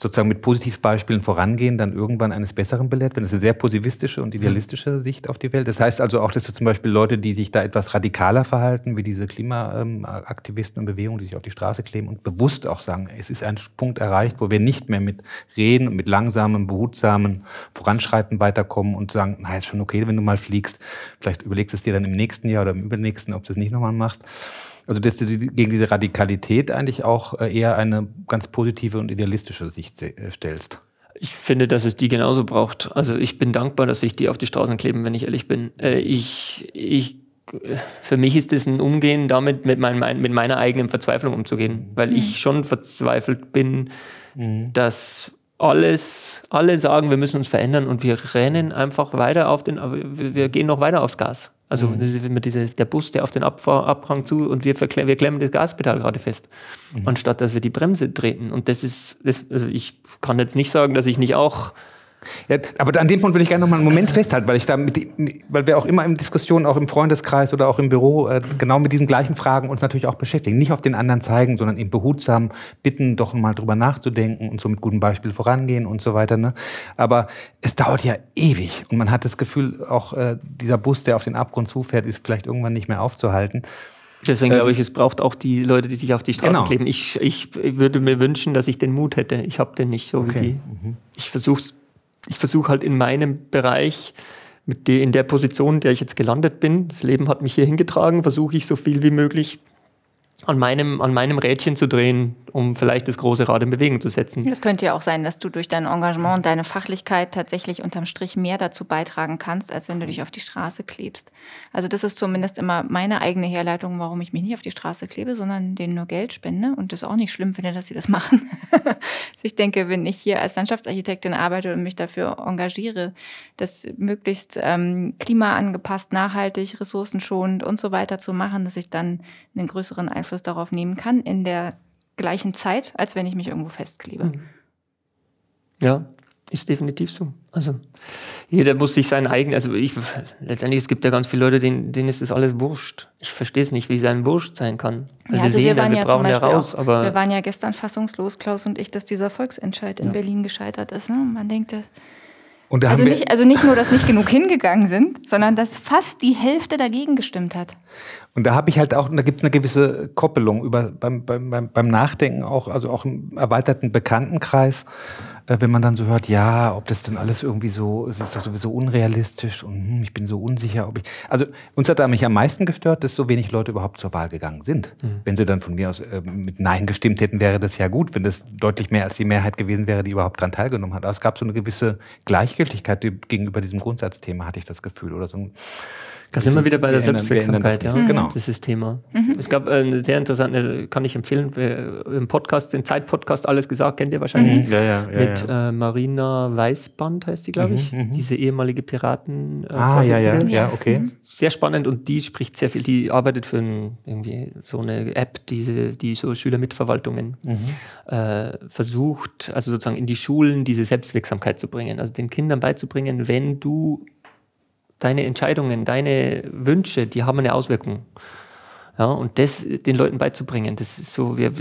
sozusagen 0.00 0.28
mit 0.28 0.40
Positivbeispielen 0.40 1.20
vorangehen, 1.20 1.76
dann 1.76 1.92
irgendwann 1.92 2.32
eines 2.32 2.54
Besseren 2.54 2.88
belehrt 2.88 3.16
werden. 3.16 3.24
Das 3.24 3.32
ist 3.32 3.34
eine 3.34 3.42
sehr 3.42 3.52
positivistische 3.52 4.22
und 4.22 4.34
idealistische 4.34 4.90
mhm. 4.92 5.04
Sicht 5.04 5.28
auf 5.28 5.36
die 5.36 5.52
Welt. 5.52 5.68
Das 5.68 5.78
heißt 5.78 6.00
also 6.00 6.22
auch, 6.22 6.32
dass 6.32 6.44
du 6.44 6.54
zum 6.54 6.64
Beispiel 6.64 6.90
Leute, 6.90 7.18
die 7.18 7.34
sich 7.34 7.50
da 7.50 7.62
etwas 7.62 7.92
radikaler 7.92 8.44
verhalten, 8.44 8.96
wie 8.96 9.02
diese 9.02 9.26
Klimaaktivisten 9.26 10.80
und 10.80 10.86
Bewegungen, 10.86 11.18
die 11.18 11.26
sich 11.26 11.36
auf 11.36 11.42
die 11.42 11.50
Straße 11.50 11.82
kleben 11.82 12.08
und 12.08 12.22
bewusst 12.22 12.66
auch 12.66 12.80
sagen, 12.80 13.10
es 13.14 13.28
ist 13.28 13.42
ein 13.42 13.58
Punkt 13.76 13.98
erreicht, 13.98 14.36
wo 14.40 14.50
wir 14.50 14.58
nicht 14.58 14.88
mehr 14.88 15.00
mit 15.00 15.22
Reden 15.54 15.86
und 15.86 15.96
mit 15.96 16.08
langsamem, 16.08 16.66
behutsamen 16.66 17.44
Voranschreiten 17.74 18.40
weiterkommen 18.40 18.94
und 18.94 19.12
sagen, 19.12 19.36
na, 19.40 19.58
ist 19.58 19.66
schon 19.66 19.82
okay, 19.82 20.06
wenn 20.06 20.16
du 20.16 20.22
mal 20.22 20.38
fliegst. 20.38 20.78
Vielleicht 21.20 21.42
überlegst 21.42 21.74
du 21.74 21.76
es 21.76 21.82
dir 21.82 21.92
dann 21.92 22.06
im 22.06 22.12
nächsten 22.12 22.48
Jahr 22.48 22.62
oder 22.62 22.70
im 22.70 22.84
übernächsten, 22.84 23.34
ob 23.34 23.44
du 23.44 23.52
es 23.52 23.58
nicht 23.58 23.70
nochmal 23.70 23.92
machst. 23.92 24.22
Also 24.90 24.98
dass 24.98 25.18
du 25.18 25.24
gegen 25.24 25.70
diese 25.70 25.88
Radikalität 25.88 26.72
eigentlich 26.72 27.04
auch 27.04 27.40
äh, 27.40 27.56
eher 27.56 27.78
eine 27.78 28.08
ganz 28.26 28.48
positive 28.48 28.98
und 28.98 29.08
idealistische 29.08 29.70
Sicht 29.70 30.02
äh, 30.02 30.32
stellst. 30.32 30.80
Ich 31.14 31.30
finde, 31.30 31.68
dass 31.68 31.84
es 31.84 31.94
die 31.94 32.08
genauso 32.08 32.42
braucht. 32.42 32.90
Also 32.96 33.14
ich 33.14 33.38
bin 33.38 33.52
dankbar, 33.52 33.86
dass 33.86 34.00
sich 34.00 34.16
die 34.16 34.28
auf 34.28 34.36
die 34.36 34.46
Straßen 34.46 34.76
kleben, 34.78 35.04
wenn 35.04 35.14
ich 35.14 35.22
ehrlich 35.22 35.46
bin. 35.46 35.70
Äh, 35.78 36.00
ich, 36.00 36.70
ich, 36.74 37.18
für 38.02 38.16
mich 38.16 38.34
ist 38.34 38.52
es 38.52 38.66
ein 38.66 38.80
Umgehen 38.80 39.28
damit, 39.28 39.64
mit, 39.64 39.78
meinem, 39.78 40.20
mit 40.20 40.32
meiner 40.32 40.56
eigenen 40.56 40.88
Verzweiflung 40.88 41.34
umzugehen, 41.34 41.90
weil 41.94 42.10
mhm. 42.10 42.16
ich 42.16 42.40
schon 42.40 42.64
verzweifelt 42.64 43.52
bin, 43.52 43.90
mhm. 44.34 44.72
dass 44.72 45.30
alles, 45.60 46.42
alle 46.48 46.78
sagen, 46.78 47.10
wir 47.10 47.18
müssen 47.18 47.36
uns 47.36 47.48
verändern 47.48 47.86
und 47.86 48.02
wir 48.02 48.16
rennen 48.34 48.72
einfach 48.72 49.12
weiter 49.12 49.50
auf 49.50 49.62
den, 49.62 49.78
wir, 50.34 50.48
gehen 50.48 50.66
noch 50.66 50.80
weiter 50.80 51.02
aufs 51.02 51.18
Gas. 51.18 51.52
Also 51.68 51.86
mhm. 51.86 52.40
diese, 52.40 52.66
der 52.66 52.84
Bus, 52.84 53.12
der 53.12 53.22
auf 53.22 53.30
den 53.30 53.42
Abfahr 53.42 53.86
Abhang 53.86 54.26
zu 54.26 54.48
und 54.48 54.64
wir, 54.64 54.74
wir 54.80 55.16
klemmen 55.16 55.38
das 55.38 55.50
Gaspedal 55.50 56.00
gerade 56.00 56.18
fest, 56.18 56.48
mhm. 56.94 57.06
anstatt 57.06 57.40
dass 57.40 57.52
wir 57.54 57.60
die 57.60 57.70
Bremse 57.70 58.12
treten. 58.12 58.50
Und 58.50 58.68
das 58.68 58.82
ist, 58.82 59.18
das, 59.22 59.44
also 59.50 59.68
ich 59.68 60.00
kann 60.20 60.38
jetzt 60.38 60.56
nicht 60.56 60.70
sagen, 60.70 60.94
dass 60.94 61.06
ich 61.06 61.18
nicht 61.18 61.34
auch 61.34 61.72
ja, 62.48 62.58
aber 62.78 63.00
an 63.00 63.08
dem 63.08 63.20
Punkt 63.20 63.34
würde 63.34 63.42
ich 63.42 63.48
gerne 63.48 63.62
noch 63.62 63.70
mal 63.70 63.76
einen 63.76 63.84
Moment 63.84 64.10
festhalten, 64.10 64.46
weil 64.46 64.56
ich 64.56 64.66
da 64.66 64.76
mit, 64.76 65.08
weil 65.48 65.66
wir 65.66 65.78
auch 65.78 65.86
immer 65.86 66.04
in 66.04 66.14
Diskussionen, 66.14 66.66
auch 66.66 66.76
im 66.76 66.88
Freundeskreis 66.88 67.52
oder 67.54 67.68
auch 67.68 67.78
im 67.78 67.88
Büro, 67.88 68.28
äh, 68.28 68.42
genau 68.58 68.78
mit 68.78 68.92
diesen 68.92 69.06
gleichen 69.06 69.36
Fragen 69.36 69.70
uns 69.70 69.80
natürlich 69.80 70.06
auch 70.06 70.16
beschäftigen. 70.16 70.58
Nicht 70.58 70.72
auf 70.72 70.80
den 70.80 70.94
anderen 70.94 71.20
zeigen, 71.20 71.56
sondern 71.56 71.78
eben 71.78 71.90
behutsam 71.90 72.50
bitten, 72.82 73.16
doch 73.16 73.32
mal 73.32 73.54
drüber 73.54 73.74
nachzudenken 73.74 74.50
und 74.50 74.60
so 74.60 74.68
mit 74.68 74.80
gutem 74.80 75.00
Beispiel 75.00 75.32
vorangehen 75.32 75.86
und 75.86 76.00
so 76.00 76.14
weiter. 76.14 76.36
Ne? 76.36 76.54
Aber 76.96 77.28
es 77.60 77.74
dauert 77.74 78.04
ja 78.04 78.16
ewig 78.34 78.84
und 78.90 78.98
man 78.98 79.10
hat 79.10 79.24
das 79.24 79.36
Gefühl, 79.36 79.84
auch 79.88 80.12
äh, 80.12 80.36
dieser 80.42 80.78
Bus, 80.78 81.04
der 81.04 81.16
auf 81.16 81.24
den 81.24 81.36
Abgrund 81.36 81.68
zufährt, 81.68 82.06
ist 82.06 82.24
vielleicht 82.24 82.46
irgendwann 82.46 82.72
nicht 82.72 82.88
mehr 82.88 83.00
aufzuhalten. 83.00 83.62
Deswegen 84.26 84.52
glaube 84.52 84.68
ähm, 84.68 84.74
ich, 84.74 84.78
es 84.78 84.92
braucht 84.92 85.20
auch 85.20 85.34
die 85.34 85.62
Leute, 85.64 85.88
die 85.88 85.96
sich 85.96 86.12
auf 86.12 86.22
die 86.22 86.34
Straße 86.34 86.52
genau. 86.52 86.64
kleben. 86.64 86.86
Ich, 86.86 87.18
ich, 87.20 87.54
würde 87.54 88.00
mir 88.00 88.20
wünschen, 88.20 88.52
dass 88.52 88.68
ich 88.68 88.78
den 88.78 88.92
Mut 88.92 89.16
hätte. 89.16 89.36
Ich 89.36 89.58
habe 89.58 89.74
den 89.74 89.88
nicht 89.88 90.10
so 90.10 90.18
okay. 90.18 90.34
wie 90.34 90.46
die. 90.46 90.52
Mhm. 90.52 90.96
Ich 91.16 91.30
versuche 91.30 91.60
es 91.60 91.74
ich 92.28 92.38
versuche 92.38 92.68
halt 92.68 92.84
in 92.84 92.96
meinem 92.96 93.50
Bereich, 93.50 94.14
mit 94.66 94.88
der, 94.88 95.02
in 95.02 95.12
der 95.12 95.22
Position, 95.24 95.76
in 95.76 95.80
der 95.80 95.92
ich 95.92 96.00
jetzt 96.00 96.16
gelandet 96.16 96.60
bin, 96.60 96.88
das 96.88 97.02
Leben 97.02 97.28
hat 97.28 97.42
mich 97.42 97.54
hier 97.54 97.64
hingetragen, 97.64 98.22
versuche 98.22 98.56
ich 98.56 98.66
so 98.66 98.76
viel 98.76 99.02
wie 99.02 99.10
möglich 99.10 99.58
an 100.46 100.58
meinem, 100.58 101.00
an 101.00 101.12
meinem 101.12 101.38
Rädchen 101.38 101.76
zu 101.76 101.88
drehen, 101.88 102.36
um 102.52 102.76
vielleicht 102.76 103.08
das 103.08 103.18
große 103.18 103.48
Rad 103.48 103.62
in 103.62 103.70
Bewegung 103.70 104.00
zu 104.00 104.08
setzen. 104.08 104.46
Es 104.48 104.60
könnte 104.60 104.86
ja 104.86 104.94
auch 104.94 105.02
sein, 105.02 105.24
dass 105.24 105.38
du 105.38 105.48
durch 105.48 105.68
dein 105.68 105.86
Engagement 105.86 106.38
und 106.38 106.46
deine 106.46 106.64
Fachlichkeit 106.64 107.32
tatsächlich 107.32 107.82
unterm 107.82 108.06
Strich 108.06 108.36
mehr 108.36 108.58
dazu 108.58 108.84
beitragen 108.84 109.38
kannst, 109.38 109.72
als 109.72 109.88
wenn 109.88 110.00
du 110.00 110.06
dich 110.06 110.22
auf 110.22 110.30
die 110.30 110.40
Straße 110.40 110.84
klebst. 110.84 111.32
Also 111.72 111.88
das 111.88 112.04
ist 112.04 112.18
zumindest 112.18 112.58
immer 112.58 112.84
meine 112.88 113.20
eigene 113.20 113.46
Herleitung, 113.46 113.98
warum 113.98 114.20
ich 114.20 114.32
mich 114.32 114.42
nicht 114.42 114.54
auf 114.54 114.62
die 114.62 114.70
Straße 114.70 115.08
klebe, 115.08 115.34
sondern 115.34 115.74
denen 115.74 115.94
nur 115.94 116.06
Geld 116.06 116.32
spende 116.32 116.74
und 116.76 116.92
das 116.92 117.04
auch 117.04 117.16
nicht 117.16 117.32
schlimm 117.32 117.54
finde, 117.54 117.72
dass 117.72 117.86
sie 117.86 117.94
das 117.94 118.08
machen. 118.08 118.48
also 118.72 118.94
ich 119.42 119.54
denke, 119.54 119.88
wenn 119.88 120.06
ich 120.06 120.18
hier 120.18 120.40
als 120.40 120.56
Landschaftsarchitektin 120.56 121.34
arbeite 121.34 121.72
und 121.72 121.82
mich 121.82 121.96
dafür 121.96 122.38
engagiere, 122.46 123.14
das 123.56 123.86
möglichst 123.96 124.58
ähm, 124.60 125.14
klimaangepasst, 125.18 126.12
nachhaltig, 126.12 126.80
ressourcenschonend 126.80 127.62
und 127.62 127.80
so 127.80 127.92
weiter 127.92 128.18
zu 128.18 128.32
machen, 128.32 128.64
dass 128.64 128.76
ich 128.76 128.90
dann 128.90 129.20
einen 129.56 129.66
größeren 129.66 130.08
Einfluss 130.08 130.42
darauf 130.42 130.72
nehmen 130.72 130.96
kann 130.96 131.20
in 131.20 131.44
der 131.44 131.76
gleichen 132.16 132.54
Zeit, 132.54 132.92
als 132.96 133.14
wenn 133.14 133.26
ich 133.26 133.34
mich 133.34 133.48
irgendwo 133.48 133.68
festklebe. 133.68 134.24
Mhm. 134.24 134.42
Ja, 135.82 136.04
ist 136.50 136.68
definitiv 136.68 137.10
so. 137.10 137.32
Also 137.52 137.76
jeder 138.48 138.74
muss 138.74 138.94
sich 138.94 139.06
sein 139.06 139.26
eigen, 139.26 139.54
also 139.54 139.72
ich, 139.72 139.92
letztendlich, 140.40 140.80
es 140.80 140.88
gibt 140.88 141.04
ja 141.04 141.10
ganz 141.10 141.26
viele 141.26 141.44
Leute, 141.44 141.60
denen, 141.60 141.92
denen 141.92 142.08
ist 142.08 142.22
das 142.22 142.32
alles 142.32 142.58
wurscht. 142.58 143.08
Ich 143.18 143.30
verstehe 143.30 143.62
es 143.62 143.72
nicht, 143.72 143.88
wie 143.88 143.96
es 143.96 144.04
einem 144.04 144.26
wurscht 144.26 144.56
sein 144.56 144.76
kann. 144.76 145.08
Ja, 145.28 145.34
wir 145.34 145.42
also 145.42 145.54
sehen, 145.54 145.64
wir, 145.64 145.76
waren 145.76 145.94
ja 145.94 146.04
brauchen 146.04 146.26
ja 146.26 146.38
raus, 146.38 146.74
auch, 146.74 146.80
aber. 146.80 147.04
Wir 147.04 147.14
waren 147.14 147.30
ja 147.30 147.40
gestern 147.40 147.72
fassungslos, 147.72 148.38
Klaus 148.38 148.66
und 148.66 148.78
ich, 148.78 148.90
dass 148.90 149.04
dieser 149.04 149.30
Volksentscheid 149.30 150.00
in 150.00 150.06
ja. 150.06 150.12
Berlin 150.12 150.42
gescheitert 150.42 150.92
ist. 150.92 151.08
Ne? 151.08 151.16
Man 151.16 151.48
denkt, 151.48 151.72
das 151.72 151.84
also, 152.70 153.02
nicht, 153.02 153.30
also 153.30 153.44
nicht 153.44 153.64
nur, 153.64 153.74
dass 153.74 153.90
nicht 153.90 154.06
genug 154.06 154.28
hingegangen 154.28 154.86
sind, 154.86 155.28
sondern 155.28 155.56
dass 155.56 155.76
fast 155.76 156.22
die 156.22 156.32
Hälfte 156.32 156.76
dagegen 156.76 157.16
gestimmt 157.16 157.56
hat. 157.56 157.76
Und 158.34 158.46
da 158.46 158.54
habe 158.54 158.70
ich 158.70 158.78
halt 158.78 158.94
auch, 158.94 159.08
da 159.08 159.22
gibt 159.22 159.40
es 159.40 159.44
eine 159.44 159.50
gewisse 159.50 160.08
Koppelung 160.14 160.62
über 160.62 160.92
beim, 160.92 161.24
beim, 161.24 161.68
beim 161.72 161.88
Nachdenken 161.88 162.44
auch, 162.44 162.68
also 162.68 162.90
auch 162.90 163.04
im 163.04 163.36
erweiterten 163.36 163.90
Bekanntenkreis. 163.90 164.84
Äh, 165.50 165.60
wenn 165.60 165.70
man 165.70 165.82
dann 165.82 165.96
so 165.96 166.04
hört, 166.04 166.28
ja, 166.28 166.74
ob 166.76 166.86
das 166.86 167.02
dann 167.02 167.16
alles 167.16 167.42
irgendwie 167.42 167.70
so, 167.70 168.08
es 168.08 168.20
ist 168.20 168.36
doch 168.36 168.40
sowieso 168.40 168.70
unrealistisch 168.70 169.64
und 169.64 169.74
hm, 169.74 170.02
ich 170.02 170.14
bin 170.14 170.24
so 170.24 170.40
unsicher, 170.40 170.86
ob 170.86 170.98
ich. 170.98 171.04
Also 171.28 171.46
uns 171.74 171.88
hat 171.88 171.98
da 171.98 172.06
mich 172.06 172.24
am 172.24 172.32
meisten 172.32 172.66
gestört, 172.66 173.02
dass 173.02 173.16
so 173.16 173.28
wenig 173.28 173.50
Leute 173.50 173.72
überhaupt 173.72 173.98
zur 173.98 174.12
Wahl 174.12 174.28
gegangen 174.28 174.62
sind. 174.62 174.94
Mhm. 175.02 175.22
Wenn 175.24 175.36
sie 175.36 175.44
dann 175.44 175.60
von 175.60 175.74
mir 175.74 175.90
aus 175.90 175.98
äh, 175.98 176.20
mit 176.20 176.60
Nein 176.60 176.86
gestimmt 176.86 177.20
hätten, 177.20 177.40
wäre 177.40 177.58
das 177.58 177.78
ja 177.78 177.88
gut, 177.88 178.14
wenn 178.14 178.22
das 178.22 178.42
deutlich 178.52 178.92
mehr 178.92 179.04
als 179.04 179.16
die 179.16 179.24
Mehrheit 179.24 179.56
gewesen 179.56 179.88
wäre, 179.88 180.04
die 180.04 180.12
überhaupt 180.12 180.40
daran 180.40 180.52
teilgenommen 180.52 180.94
hat. 180.94 181.04
Aber 181.04 181.10
es 181.10 181.20
gab 181.20 181.36
so 181.36 181.44
eine 181.44 181.52
gewisse 181.52 181.98
Gleichgültigkeit 182.26 183.00
gegenüber 183.26 183.60
diesem 183.60 183.80
Grundsatzthema, 183.80 184.46
hatte 184.46 184.60
ich 184.60 184.64
das 184.64 184.82
Gefühl. 184.82 185.12
Oder 185.12 185.26
so 185.26 185.36
ein 185.36 185.52
da 186.32 186.40
sind 186.40 186.54
wir 186.54 186.64
wieder 186.64 186.78
bei 186.78 186.90
der 186.90 187.00
Selbstwirksamkeit, 187.00 187.82
ja. 187.82 187.92
Genau. 187.92 188.26
Das 188.26 188.36
ist 188.36 188.48
das 188.48 188.60
Thema. 188.60 189.00
Mhm. 189.12 189.34
Es 189.38 189.48
gab 189.48 189.66
eine 189.66 190.04
sehr 190.04 190.16
interessante, 190.16 190.86
kann 190.86 191.04
ich 191.04 191.16
empfehlen, 191.16 191.52
im 191.52 192.28
Podcast, 192.28 192.72
den 192.72 192.84
Zeitpodcast 192.84 193.48
alles 193.48 193.68
gesagt, 193.68 193.96
kennt 193.96 194.12
ihr 194.12 194.20
wahrscheinlich. 194.20 194.66
Mhm. 194.66 194.72
Ja, 194.72 194.80
ja, 194.80 195.10
ja, 195.10 195.18
Mit 195.18 195.44
Äh, 195.48 195.72
Marina 195.72 196.54
Weißband 196.54 197.26
heißt 197.26 197.44
sie, 197.44 197.52
glaube 197.52 197.74
ich. 197.74 197.92
Mhm, 197.92 197.98
mhm, 197.98 198.10
Diese 198.12 198.36
ehemalige 198.36 198.82
Piraten. 198.82 199.64
Äh, 199.64 199.72
ah, 199.72 200.02
ja, 200.02 200.18
ja, 200.18 200.40
ja, 200.40 200.70
okay. 200.72 201.02
Sehr 201.22 201.50
spannend 201.50 201.86
und 201.86 202.06
die 202.06 202.20
spricht 202.20 202.56
sehr 202.56 202.70
viel, 202.70 202.82
die 202.82 203.10
arbeitet 203.10 203.46
für 203.46 203.58
ein, 203.58 203.98
irgendwie 204.06 204.52
so 204.62 204.80
eine 204.80 205.16
App, 205.16 205.44
diese, 205.46 205.92
die 205.96 206.14
so 206.14 206.34
Schülermitverwaltungen 206.34 207.36
mhm. 207.42 207.58
äh, 208.06 208.52
versucht, 208.68 209.50
also 209.54 209.72
sozusagen 209.72 209.96
in 209.96 210.06
die 210.06 210.16
Schulen 210.16 210.64
diese 210.64 210.84
Selbstwirksamkeit 210.84 211.58
zu 211.58 211.66
bringen. 211.66 211.98
Also 211.98 212.12
den 212.12 212.30
Kindern 212.30 212.60
beizubringen, 212.60 213.26
wenn 213.26 213.58
du 213.58 214.04
deine 215.00 215.24
Entscheidungen, 215.24 215.84
deine 215.84 216.44
Wünsche, 216.52 217.06
die 217.06 217.24
haben 217.24 217.38
eine 217.40 217.54
Auswirkung. 217.54 218.04
Ja, 218.98 219.06
und 219.06 219.38
das 219.38 219.66
den 219.66 219.96
Leuten 219.96 220.18
beizubringen, 220.18 220.76
das 220.76 220.98
ist 220.98 221.12
so, 221.12 221.38
wir, 221.38 221.52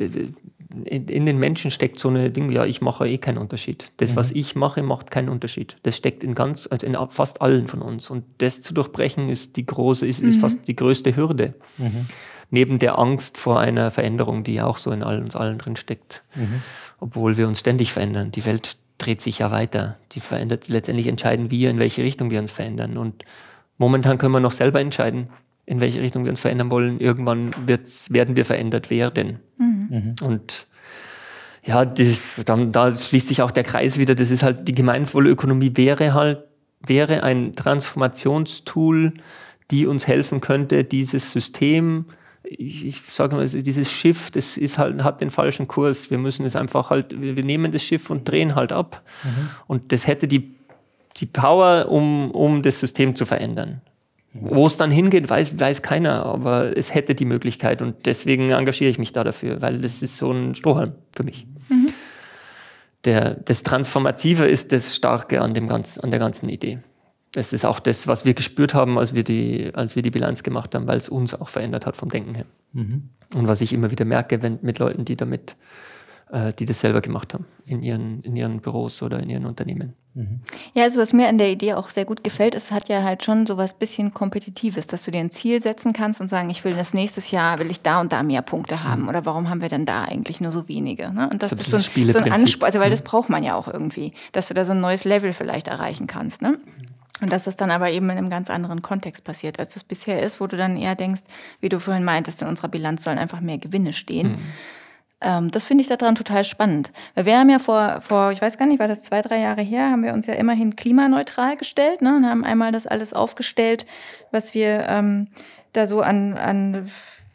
in, 0.86 1.08
in, 1.08 1.26
den 1.26 1.38
Menschen 1.38 1.72
steckt 1.72 1.98
so 2.00 2.10
eine 2.10 2.30
Ding, 2.30 2.52
ja, 2.52 2.66
ich 2.66 2.82
mache 2.82 3.08
eh 3.08 3.18
keinen 3.18 3.40
Unterschied. 3.40 3.92
Das, 3.98 4.12
mhm. 4.12 4.16
was 4.18 4.32
ich 4.32 4.56
mache, 4.56 4.84
macht 4.84 5.10
keinen 5.10 5.30
Unterschied. 5.30 5.78
Das 5.84 5.96
steckt 5.96 6.24
in 6.24 6.36
ganz, 6.36 6.68
also 6.70 6.86
in 6.86 6.96
fast 7.10 7.42
allen 7.42 7.68
von 7.68 7.82
uns. 7.82 8.10
Und 8.10 8.26
das 8.38 8.62
zu 8.62 8.74
durchbrechen 8.74 9.30
ist 9.30 9.56
die 9.56 9.66
große, 9.66 10.06
ist, 10.06 10.22
mhm. 10.22 10.28
ist 10.28 10.40
fast 10.40 10.68
die 10.68 10.76
größte 10.76 11.16
Hürde. 11.16 11.56
Mhm. 11.78 12.08
neben 12.52 12.80
der 12.80 13.00
Angst 13.00 13.38
vor 13.38 13.60
einer 13.60 13.90
Veränderung, 13.90 14.44
die 14.44 14.62
auch 14.62 14.78
so 14.78 14.92
in 14.92 15.02
all, 15.02 15.22
uns 15.22 15.36
allen 15.36 15.58
drin 15.58 15.76
steckt. 15.76 16.24
Obwohl 17.00 17.38
wir 17.38 17.48
uns 17.48 17.62
ständig 17.62 17.94
verändern. 17.94 18.32
Die 18.32 18.46
Welt 18.46 18.78
dreht 19.00 19.22
sich 19.22 19.40
ja 19.40 19.50
weiter. 19.50 19.98
Die 20.12 20.20
verändert, 20.20 20.68
letztendlich 20.68 21.08
entscheiden 21.08 21.50
wir, 21.50 21.72
in 21.72 21.80
welche 21.80 22.04
Richtung 22.04 22.30
wir 22.30 22.40
uns 22.40 22.52
verändern. 22.52 22.98
Und 22.98 23.26
momentan 23.78 24.20
können 24.20 24.34
wir 24.34 24.40
noch 24.40 24.52
selber 24.52 24.80
entscheiden, 24.80 25.30
in 25.66 25.80
welche 25.80 26.02
Richtung 26.02 26.24
wir 26.26 26.32
uns 26.32 26.40
verändern 26.40 26.70
wollen. 26.70 27.00
Irgendwann 27.00 27.52
wird's, 27.66 28.12
werden 28.12 28.36
wir 28.36 28.46
verändert 28.46 28.90
werden. 28.90 29.40
Und 30.22 30.68
ja, 31.64 31.86
die, 31.86 32.18
dann, 32.46 32.72
da 32.72 32.94
schließt 32.94 33.28
sich 33.28 33.42
auch 33.42 33.52
der 33.52 33.64
Kreis 33.64 33.98
wieder. 33.98 34.16
Das 34.16 34.32
ist 34.32 34.44
halt, 34.44 34.68
die 34.68 34.76
gemeinvolle 34.76 35.30
Ökonomie 35.30 35.72
wäre 35.76 36.14
halt, 36.14 36.44
wäre 36.86 37.24
ein 37.24 37.56
Transformationstool, 37.56 39.14
die 39.72 39.86
uns 39.86 40.08
helfen 40.08 40.42
könnte, 40.42 40.84
dieses 40.84 41.32
System, 41.32 42.06
ich, 42.50 42.86
ich 42.86 42.96
sage 42.96 43.36
mal, 43.36 43.48
dieses 43.48 43.92
Schiff, 43.92 44.32
das 44.32 44.58
ist 44.58 44.78
halt, 44.78 45.04
hat 45.04 45.22
den 45.22 45.30
falschen 45.30 45.68
Kurs. 45.68 46.10
Wir 46.10 46.18
müssen 46.18 46.46
es 46.46 46.56
einfach 46.56 46.90
halt, 46.90 47.22
wir, 47.22 47.36
wir 47.36 47.44
nehmen 47.44 47.72
das 47.72 47.84
Schiff 47.84 48.10
und 48.10 48.28
drehen 48.28 48.56
halt 48.56 48.72
ab. 48.72 49.04
Und 49.68 49.92
das 49.92 50.08
hätte 50.08 50.28
die, 50.28 50.56
die 51.18 51.26
Power, 51.28 51.88
um, 51.90 52.32
um 52.32 52.62
das 52.64 52.80
System 52.80 53.16
zu 53.16 53.26
verändern. 53.26 53.82
Wo 54.34 54.68
es 54.68 54.78
dann 54.78 54.92
hingeht, 54.92 55.28
weiß, 55.28 55.60
weiß 55.60 55.82
keiner, 55.82 56.26
aber 56.26 56.78
es 56.78 56.94
hätte 56.94 57.16
die 57.16 57.26
Möglichkeit 57.26 57.82
und 57.82 58.06
deswegen 58.06 58.52
engagiere 58.52 58.92
ich 58.92 59.00
mich 59.00 59.12
da 59.12 59.24
dafür, 59.24 59.60
weil 59.60 59.82
das 59.82 60.04
ist 60.04 60.18
so 60.18 60.32
ein 60.32 60.54
Strohhalm 60.54 60.94
für 61.12 61.24
mich. 61.24 61.48
Der, 63.06 63.36
das 63.36 63.64
Transformative 63.64 64.46
ist 64.46 64.72
das 64.72 64.96
Starke 64.96 65.42
an, 65.42 65.56
dem 65.56 65.68
ganz, 65.68 65.98
an 65.98 66.12
der 66.12 66.20
ganzen 66.20 66.48
Idee. 66.48 66.80
Das 67.32 67.54
ist 67.54 67.64
auch 67.66 67.80
das, 67.80 68.08
was 68.08 68.26
wir 68.26 68.34
gespürt 68.34 68.74
haben, 68.74 68.98
als 68.98 69.14
wir 69.14 69.24
die, 69.24 69.72
als 69.74 69.96
wir 69.96 70.02
die 70.02 70.12
Bilanz 70.12 70.44
gemacht 70.44 70.74
haben, 70.74 70.88
weil 70.88 70.98
es 70.98 71.10
uns 71.10 71.34
auch 71.34 71.50
verändert 71.50 71.86
hat 71.86 71.96
vom 71.96 72.10
Denken 72.10 72.36
her. 72.36 72.46
Und 73.36 73.48
was 73.48 73.62
ich 73.62 73.74
immer 73.74 73.92
wieder 73.92 74.06
merke, 74.06 74.42
wenn 74.42 74.60
mit 74.62 74.80
Leuten, 74.80 75.06
die 75.06 75.16
damit, 75.16 75.56
äh, 76.32 76.54
die 76.54 76.66
das 76.66 76.80
selber 76.80 77.02
gemacht 77.02 77.34
haben, 77.34 77.46
in 77.66 77.84
ihren, 77.84 78.22
in 78.24 78.36
ihren 78.36 78.62
Büros 78.62 79.04
oder 79.04 79.20
in 79.20 79.30
ihren 79.30 79.46
Unternehmen. 79.46 79.94
Ja, 80.74 80.84
also 80.84 81.00
was 81.00 81.14
mir 81.14 81.30
an 81.30 81.38
der 81.38 81.50
Idee 81.52 81.76
auch 81.76 81.90
sehr 81.90 82.04
gut 82.04 82.24
gefällt, 82.24 82.56
es 82.56 82.72
hat 82.72 82.90
ja 82.90 83.04
halt 83.04 83.24
schon 83.24 83.46
so 83.46 83.58
was 83.58 83.76
bisschen 83.76 84.14
Kompetitives, 84.14 84.88
dass 84.88 85.06
du 85.06 85.12
dir 85.12 85.20
ein 85.20 85.32
Ziel 85.32 85.62
setzen 85.62 85.94
kannst 85.94 86.20
und 86.20 86.28
sagen, 86.28 86.50
ich 86.50 86.64
will 86.66 86.74
das 86.74 86.94
nächstes 86.94 87.32
Jahr, 87.32 87.60
will 87.60 87.72
ich 87.72 87.82
da 87.82 88.02
und 88.02 88.12
da 88.12 88.24
mehr 88.24 88.42
Punkte 88.42 88.84
haben 88.84 89.08
oder 89.08 89.26
warum 89.26 89.50
haben 89.50 89.62
wir 89.62 89.70
denn 89.70 89.86
da 89.86 90.04
eigentlich 90.04 90.42
nur 90.42 90.52
so 90.52 90.68
wenige? 90.68 91.14
Ne? 91.14 91.30
Und 91.32 91.44
das 91.44 91.52
So 91.52 91.56
ist 91.56 91.70
so 91.70 91.78
ein, 91.78 92.12
so 92.12 92.20
ein. 92.20 92.32
Anspruch, 92.32 92.66
also 92.66 92.80
weil 92.80 92.90
das 92.90 93.04
braucht 93.04 93.30
man 93.30 93.44
ja 93.44 93.56
auch 93.56 93.68
irgendwie, 93.68 94.14
dass 94.32 94.48
du 94.48 94.54
da 94.54 94.66
so 94.66 94.74
ein 94.74 94.82
neues 94.82 95.06
Level 95.06 95.32
vielleicht 95.32 95.68
erreichen 95.68 96.08
kannst. 96.08 96.42
Ne? 96.42 96.58
Und 97.22 97.34
dass 97.34 97.44
das 97.44 97.56
dann 97.56 97.72
aber 97.72 97.92
eben 97.92 98.10
in 98.10 98.18
einem 98.18 98.30
ganz 98.30 98.50
anderen 98.50 98.82
Kontext 98.82 99.24
passiert, 99.24 99.60
als 99.60 99.74
das 99.74 99.84
bisher 99.84 100.24
ist, 100.24 100.40
wo 100.40 100.48
du 100.48 100.56
dann 100.56 100.78
eher 100.78 100.96
denkst, 100.96 101.24
wie 101.60 101.70
du 101.70 101.80
vorhin 101.80 102.04
meintest, 102.04 102.42
in 102.42 102.48
unserer 102.48 102.70
Bilanz 102.70 103.04
sollen 103.04 103.18
einfach 103.18 103.42
mehr 103.42 103.58
Gewinne 103.58 103.94
stehen. 103.94 104.38
Ähm, 105.22 105.52
das 105.52 105.66
finde 105.66 105.82
ich 105.82 105.90
daran 105.90 106.16
total 106.16 106.44
spannend. 106.44 106.92
Weil 107.16 107.26
wir 107.26 107.38
haben 107.38 107.50
ja 107.50 107.60
vor, 107.60 108.00
vor, 108.02 108.32
ich 108.32 108.42
weiß 108.42 108.58
gar 108.58 108.66
nicht, 108.66 108.80
war 108.80 108.88
das 108.88 109.04
zwei, 109.04 109.22
drei 109.22 109.40
Jahre 109.40 109.62
her, 109.62 109.92
haben 109.92 110.04
wir 110.04 110.14
uns 110.14 110.28
ja 110.28 110.34
immerhin 110.36 110.76
klimaneutral 110.76 111.58
gestellt 111.58 112.02
ne, 112.02 112.16
und 112.16 112.26
haben 112.26 112.46
einmal 112.46 112.72
das 112.72 112.88
alles 112.88 113.14
aufgestellt, 113.14 113.86
was 114.32 114.54
wir 114.54 114.86
ähm, 114.88 115.28
da 115.74 115.88
so 115.88 116.02
an, 116.02 116.38
an, 116.38 116.90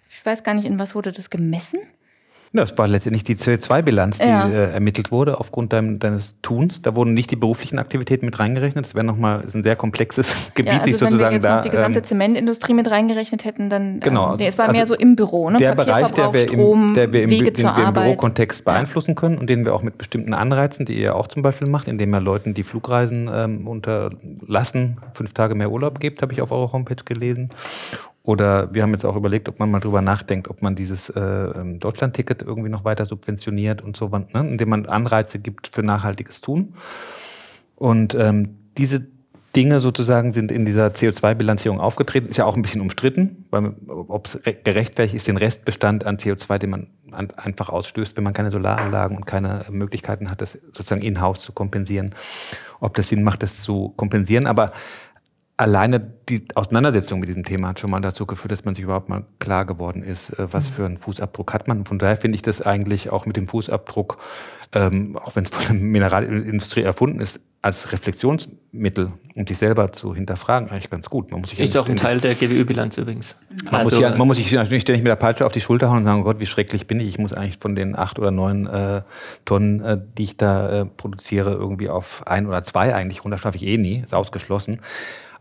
ich 0.08 0.24
weiß 0.24 0.42
gar 0.42 0.54
nicht, 0.54 0.64
in 0.64 0.78
was 0.78 0.94
wurde 0.94 1.12
das 1.12 1.28
gemessen? 1.28 1.80
Das 2.54 2.78
war 2.78 2.86
letztendlich 2.86 3.24
die 3.24 3.34
CO2-Bilanz, 3.34 4.18
die 4.18 4.28
Ja. 4.28 4.48
äh, 4.48 4.70
ermittelt 4.72 5.10
wurde 5.10 5.40
aufgrund 5.40 5.72
dein, 5.72 5.98
deines 5.98 6.36
Tuns. 6.40 6.80
Da 6.82 6.94
wurden 6.94 7.12
nicht 7.12 7.30
die 7.32 7.36
beruflichen 7.36 7.80
Aktivitäten 7.80 8.24
mit 8.26 8.38
reingerechnet. 8.38 8.84
Das 8.86 8.94
wäre 8.94 9.04
nochmal 9.04 9.42
ein 9.52 9.62
sehr 9.64 9.74
komplexes 9.74 10.34
Gebiet, 10.54 10.72
Ja, 10.72 10.78
also 10.80 10.84
sich 10.84 10.94
wenn 10.94 11.00
wir 11.00 11.08
sozusagen 11.10 11.34
jetzt 11.34 11.44
da. 11.44 11.56
noch 11.56 11.62
die 11.62 11.70
gesamte 11.70 11.98
ähm, 11.98 12.04
Zementindustrie 12.04 12.74
mit 12.74 12.88
reingerechnet 12.90 13.44
hätten, 13.44 13.70
dann 13.70 13.98
Genau, 13.98 14.30
ähm, 14.32 14.36
nee, 14.38 14.46
es 14.46 14.56
war 14.56 14.66
also 14.66 14.76
mehr 14.76 14.86
so 14.86 14.94
im 14.94 15.16
Büro, 15.16 15.50
ne? 15.50 15.58
der 15.58 15.74
Bereich, 15.74 16.12
der 16.12 16.32
wir 16.32 16.52
im, 16.52 16.94
der 16.94 17.12
wir 17.12 17.24
im, 17.24 17.30
Wege 17.30 17.50
den 17.50 17.64
wir 17.64 17.88
im. 17.88 17.92
Bürokontext 17.94 18.64
beeinflussen 18.64 19.16
können 19.16 19.36
und 19.38 19.50
den 19.50 19.64
wir 19.64 19.74
auch 19.74 19.82
mit 19.82 19.98
bestimmten 19.98 20.32
Anreizen, 20.32 20.86
die 20.86 20.94
ihr 20.94 21.16
auch 21.16 21.26
zum 21.26 21.42
Beispiel 21.42 21.66
macht, 21.68 21.88
indem 21.88 22.14
ihr 22.14 22.20
Leuten 22.20 22.54
die 22.54 22.62
Flugreisen 22.62 23.28
ähm, 23.32 23.66
unterlassen, 23.66 24.98
fünf 25.14 25.32
Tage 25.34 25.56
mehr 25.56 25.70
Urlaub 25.72 25.98
gebt, 25.98 26.22
habe 26.22 26.32
ich 26.32 26.40
auf 26.40 26.52
eurer 26.52 26.72
Homepage 26.72 27.02
gelesen. 27.04 27.50
Oder 28.26 28.72
wir 28.74 28.82
haben 28.82 28.92
jetzt 28.92 29.04
auch 29.04 29.16
überlegt, 29.16 29.50
ob 29.50 29.58
man 29.58 29.70
mal 29.70 29.80
drüber 29.80 30.00
nachdenkt, 30.00 30.48
ob 30.48 30.62
man 30.62 30.74
dieses 30.74 31.10
äh, 31.10 31.20
ähm, 31.20 31.78
Deutschland-Ticket 31.78 32.42
irgendwie 32.42 32.70
noch 32.70 32.84
weiter 32.86 33.04
subventioniert 33.04 33.82
und 33.82 33.96
so, 33.96 34.08
ne? 34.08 34.26
indem 34.34 34.70
man 34.70 34.86
Anreize 34.86 35.38
gibt 35.38 35.68
für 35.68 35.82
nachhaltiges 35.82 36.40
Tun. 36.40 36.74
Und 37.76 38.14
ähm, 38.14 38.56
diese 38.78 39.06
Dinge 39.54 39.80
sozusagen 39.80 40.32
sind 40.32 40.50
in 40.50 40.64
dieser 40.64 40.88
CO2-Bilanzierung 40.88 41.78
aufgetreten. 41.80 42.28
Ist 42.28 42.38
ja 42.38 42.44
auch 42.44 42.56
ein 42.56 42.62
bisschen 42.62 42.80
umstritten, 42.80 43.44
weil 43.50 43.74
ob 43.86 44.26
es 44.26 44.44
re- 44.46 44.54
gerechtfertigt 44.54 45.14
ist, 45.14 45.28
den 45.28 45.36
Restbestand 45.36 46.06
an 46.06 46.16
CO2, 46.16 46.58
den 46.58 46.70
man 46.70 46.86
an, 47.12 47.30
einfach 47.32 47.68
ausstößt, 47.68 48.16
wenn 48.16 48.24
man 48.24 48.32
keine 48.32 48.50
Solaranlagen 48.50 49.16
und 49.16 49.26
keine 49.26 49.64
Möglichkeiten 49.70 50.30
hat, 50.30 50.40
das 50.40 50.58
sozusagen 50.72 51.02
in-house 51.02 51.40
zu 51.40 51.52
kompensieren, 51.52 52.14
ob 52.80 52.94
das 52.94 53.08
Sinn 53.10 53.22
macht, 53.22 53.42
das 53.44 53.58
zu 53.58 53.90
kompensieren. 53.90 54.46
Aber 54.46 54.72
alleine 55.56 56.00
die 56.28 56.44
Auseinandersetzung 56.54 57.20
mit 57.20 57.28
diesem 57.28 57.44
Thema 57.44 57.68
hat 57.68 57.80
schon 57.80 57.90
mal 57.90 58.00
dazu 58.00 58.26
geführt, 58.26 58.52
dass 58.52 58.64
man 58.64 58.74
sich 58.74 58.84
überhaupt 58.84 59.08
mal 59.08 59.24
klar 59.38 59.64
geworden 59.64 60.02
ist, 60.02 60.30
äh, 60.30 60.48
was 60.50 60.68
für 60.68 60.84
einen 60.84 60.98
Fußabdruck 60.98 61.52
hat 61.52 61.68
man. 61.68 61.86
Von 61.86 61.98
daher 61.98 62.16
finde 62.16 62.36
ich 62.36 62.42
das 62.42 62.60
eigentlich 62.60 63.10
auch 63.10 63.26
mit 63.26 63.36
dem 63.36 63.46
Fußabdruck, 63.46 64.18
ähm, 64.72 65.16
auch 65.16 65.36
wenn 65.36 65.44
es 65.44 65.50
von 65.50 65.64
der 65.66 65.74
Mineralindustrie 65.74 66.82
erfunden 66.82 67.20
ist, 67.20 67.40
als 67.62 67.92
Reflexionsmittel, 67.92 69.12
um 69.34 69.46
sich 69.46 69.56
selber 69.56 69.90
zu 69.92 70.14
hinterfragen, 70.14 70.68
eigentlich 70.68 70.90
ganz 70.90 71.08
gut. 71.08 71.30
Man 71.30 71.40
muss 71.40 71.50
sich 71.50 71.60
Ist 71.60 71.76
auch 71.78 71.88
ein 71.88 71.96
Teil 71.96 72.20
der 72.20 72.34
GWÖ-Bilanz 72.34 72.98
übrigens. 72.98 73.36
man, 73.70 73.84
muss 73.84 73.98
ja, 73.98 74.14
man 74.14 74.26
muss 74.26 74.36
sich 74.36 74.52
natürlich 74.52 74.82
ständig 74.82 75.02
mit 75.02 75.10
der 75.10 75.16
Peitsche 75.16 75.46
auf 75.46 75.52
die 75.52 75.62
Schulter 75.62 75.88
hauen 75.88 75.98
und 75.98 76.04
sagen, 76.04 76.20
oh 76.20 76.24
Gott, 76.24 76.40
wie 76.40 76.46
schrecklich 76.46 76.86
bin 76.86 77.00
ich. 77.00 77.08
Ich 77.08 77.18
muss 77.18 77.32
eigentlich 77.32 77.56
von 77.60 77.74
den 77.74 77.96
acht 77.96 78.18
oder 78.18 78.30
neun 78.30 78.66
äh, 78.66 79.00
Tonnen, 79.46 79.80
äh, 79.80 79.98
die 80.18 80.24
ich 80.24 80.36
da 80.36 80.80
äh, 80.80 80.84
produziere, 80.84 81.52
irgendwie 81.52 81.88
auf 81.88 82.26
ein 82.26 82.46
oder 82.46 82.62
zwei 82.64 82.94
eigentlich 82.94 83.24
runter. 83.24 83.38
Schaffe 83.38 83.56
ich 83.56 83.64
eh 83.64 83.78
nie, 83.78 84.02
ist 84.04 84.12
ausgeschlossen. 84.12 84.80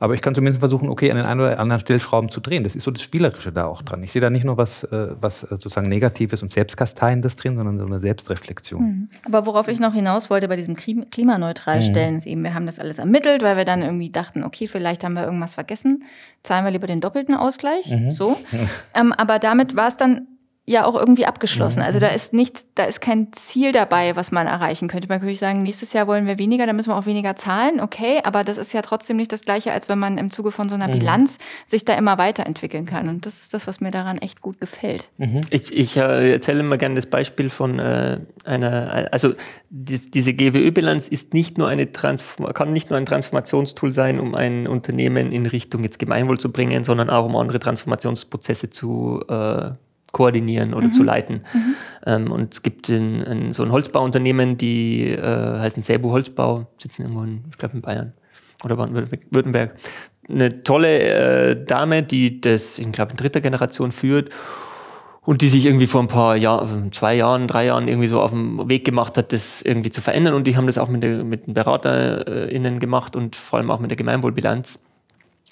Aber 0.03 0.15
ich 0.15 0.21
kann 0.21 0.35
zumindest 0.35 0.59
versuchen, 0.59 0.89
okay, 0.89 1.09
an 1.11 1.15
den 1.15 1.25
einen 1.25 1.39
oder 1.39 1.57
anderen 1.57 1.79
Stellschrauben 1.79 2.29
zu 2.29 2.41
drehen. 2.41 2.65
Das 2.65 2.75
ist 2.75 2.83
so 2.83 2.91
das 2.91 3.01
Spielerische 3.01 3.53
da 3.53 3.67
auch 3.67 3.81
dran. 3.81 4.03
Ich 4.03 4.11
sehe 4.11 4.21
da 4.21 4.29
nicht 4.29 4.43
nur 4.43 4.57
was, 4.57 4.83
äh, 4.83 5.07
was 5.21 5.43
äh, 5.43 5.47
sozusagen 5.51 5.87
Negatives 5.87 6.43
und 6.43 6.51
Selbstkasteiendes 6.51 7.37
drin, 7.37 7.55
sondern 7.55 7.79
so 7.79 7.85
eine 7.85 8.01
Selbstreflexion. 8.01 9.07
Aber 9.25 9.45
worauf 9.45 9.69
ich 9.69 9.79
noch 9.79 9.93
hinaus 9.93 10.29
wollte 10.29 10.49
bei 10.49 10.57
diesem 10.57 10.75
Klim- 10.75 11.09
klimaneutral 11.09 11.81
stellen, 11.81 12.17
ist 12.17 12.25
eben, 12.27 12.43
wir 12.43 12.53
haben 12.53 12.65
das 12.65 12.79
alles 12.79 12.97
ermittelt, 12.97 13.43
weil 13.43 13.55
wir 13.55 13.63
dann 13.63 13.81
irgendwie 13.81 14.09
dachten, 14.09 14.43
okay, 14.43 14.67
vielleicht 14.67 15.05
haben 15.05 15.13
wir 15.13 15.23
irgendwas 15.23 15.53
vergessen, 15.53 16.03
zahlen 16.43 16.65
wir 16.65 16.71
lieber 16.71 16.87
den 16.87 16.99
doppelten 16.99 17.35
Ausgleich, 17.35 17.85
so. 18.09 18.35
Ähm, 18.95 19.13
aber 19.13 19.39
damit 19.39 19.75
war 19.77 19.87
es 19.87 19.95
dann 19.95 20.27
ja 20.65 20.85
auch 20.85 20.95
irgendwie 20.95 21.25
abgeschlossen. 21.25 21.81
Also 21.81 21.99
da 21.99 22.07
ist 22.07 22.33
nichts, 22.33 22.65
da 22.75 22.85
ist 22.85 23.01
kein 23.01 23.33
Ziel 23.33 23.73
dabei, 23.73 24.15
was 24.15 24.31
man 24.31 24.47
erreichen 24.47 24.87
könnte. 24.87 25.09
Man 25.09 25.19
könnte 25.19 25.35
sagen, 25.35 25.61
nächstes 25.61 25.91
Jahr 25.91 26.07
wollen 26.07 26.25
wir 26.25 26.37
weniger, 26.37 26.65
dann 26.65 26.77
müssen 26.77 26.89
wir 26.89 26.97
auch 26.97 27.05
weniger 27.05 27.35
zahlen, 27.35 27.81
okay, 27.81 28.21
aber 28.23 28.45
das 28.45 28.57
ist 28.57 28.73
ja 28.73 28.81
trotzdem 28.81 29.17
nicht 29.17 29.33
das 29.33 29.41
Gleiche, 29.41 29.73
als 29.73 29.89
wenn 29.89 29.99
man 29.99 30.17
im 30.17 30.31
Zuge 30.31 30.51
von 30.51 30.69
so 30.69 30.75
einer 30.75 30.87
Bilanz 30.87 31.37
sich 31.65 31.83
da 31.83 31.95
immer 31.95 32.17
weiterentwickeln 32.17 32.85
kann. 32.85 33.09
Und 33.09 33.25
das 33.25 33.41
ist 33.41 33.53
das, 33.53 33.67
was 33.67 33.81
mir 33.81 33.91
daran 33.91 34.19
echt 34.19 34.41
gut 34.41 34.61
gefällt. 34.61 35.09
Ich, 35.49 35.75
ich 35.75 35.97
äh, 35.97 36.31
erzähle 36.31 36.61
immer 36.61 36.77
gerne 36.77 36.95
das 36.95 37.07
Beispiel 37.07 37.49
von 37.49 37.79
äh, 37.79 38.19
einer, 38.45 39.09
also 39.11 39.33
dies, 39.69 40.11
diese 40.11 40.33
GWÖ-Bilanz 40.33 41.09
ist 41.09 41.33
nicht 41.33 41.57
nur 41.57 41.67
eine 41.67 41.91
Transform 41.91 42.53
kann 42.53 42.71
nicht 42.71 42.89
nur 42.89 42.97
ein 42.97 43.05
Transformationstool 43.05 43.91
sein, 43.91 44.19
um 44.19 44.35
ein 44.35 44.67
Unternehmen 44.67 45.31
in 45.31 45.45
Richtung 45.45 45.83
jetzt 45.83 45.99
Gemeinwohl 45.99 46.39
zu 46.39 46.51
bringen, 46.51 46.83
sondern 46.83 47.09
auch 47.09 47.25
um 47.25 47.35
andere 47.35 47.59
Transformationsprozesse 47.59 48.69
zu 48.69 49.23
äh, 49.27 49.71
koordinieren 50.13 50.73
oder 50.73 50.91
zu 50.93 51.03
leiten. 51.03 51.41
Ähm, 52.05 52.31
und 52.31 52.53
es 52.53 52.63
gibt 52.63 52.87
in, 52.87 53.21
in 53.21 53.53
so 53.53 53.63
ein 53.63 53.71
Holzbauunternehmen, 53.71 54.57
die 54.57 55.09
äh, 55.09 55.59
heißen 55.59 55.83
Sebu 55.83 56.11
Holzbau, 56.11 56.67
sitzen 56.77 57.01
irgendwo 57.01 57.23
in, 57.23 57.43
ich 57.51 57.57
glaube 57.57 57.75
in 57.75 57.81
Bayern 57.81 58.13
oder 58.63 58.77
Baden-Württemberg. 58.77 59.75
Eine 60.29 60.63
tolle 60.63 60.99
äh, 60.99 61.65
Dame, 61.65 62.03
die 62.03 62.39
das, 62.39 62.79
ich 62.79 62.89
glaube, 62.91 63.11
in 63.11 63.17
dritter 63.17 63.41
Generation 63.41 63.91
führt 63.91 64.29
und 65.21 65.41
die 65.41 65.49
sich 65.49 65.65
irgendwie 65.65 65.87
vor 65.87 66.01
ein 66.01 66.07
paar 66.07 66.35
Jahren, 66.35 66.91
zwei 66.91 67.15
Jahren, 67.15 67.47
drei 67.47 67.65
Jahren 67.65 67.87
irgendwie 67.87 68.07
so 68.07 68.21
auf 68.21 68.31
dem 68.31 68.69
Weg 68.69 68.85
gemacht 68.85 69.17
hat, 69.17 69.33
das 69.33 69.61
irgendwie 69.61 69.89
zu 69.89 70.01
verändern. 70.01 70.33
Und 70.33 70.45
die 70.45 70.55
haben 70.55 70.67
das 70.67 70.77
auch 70.77 70.89
mit, 70.89 71.01
der, 71.03 71.23
mit 71.23 71.47
den 71.47 71.53
BeraterInnen 71.53 72.79
gemacht 72.79 73.15
und 73.15 73.35
vor 73.35 73.59
allem 73.59 73.71
auch 73.71 73.79
mit 73.79 73.89
der 73.89 73.97
Gemeinwohlbilanz. 73.97 74.82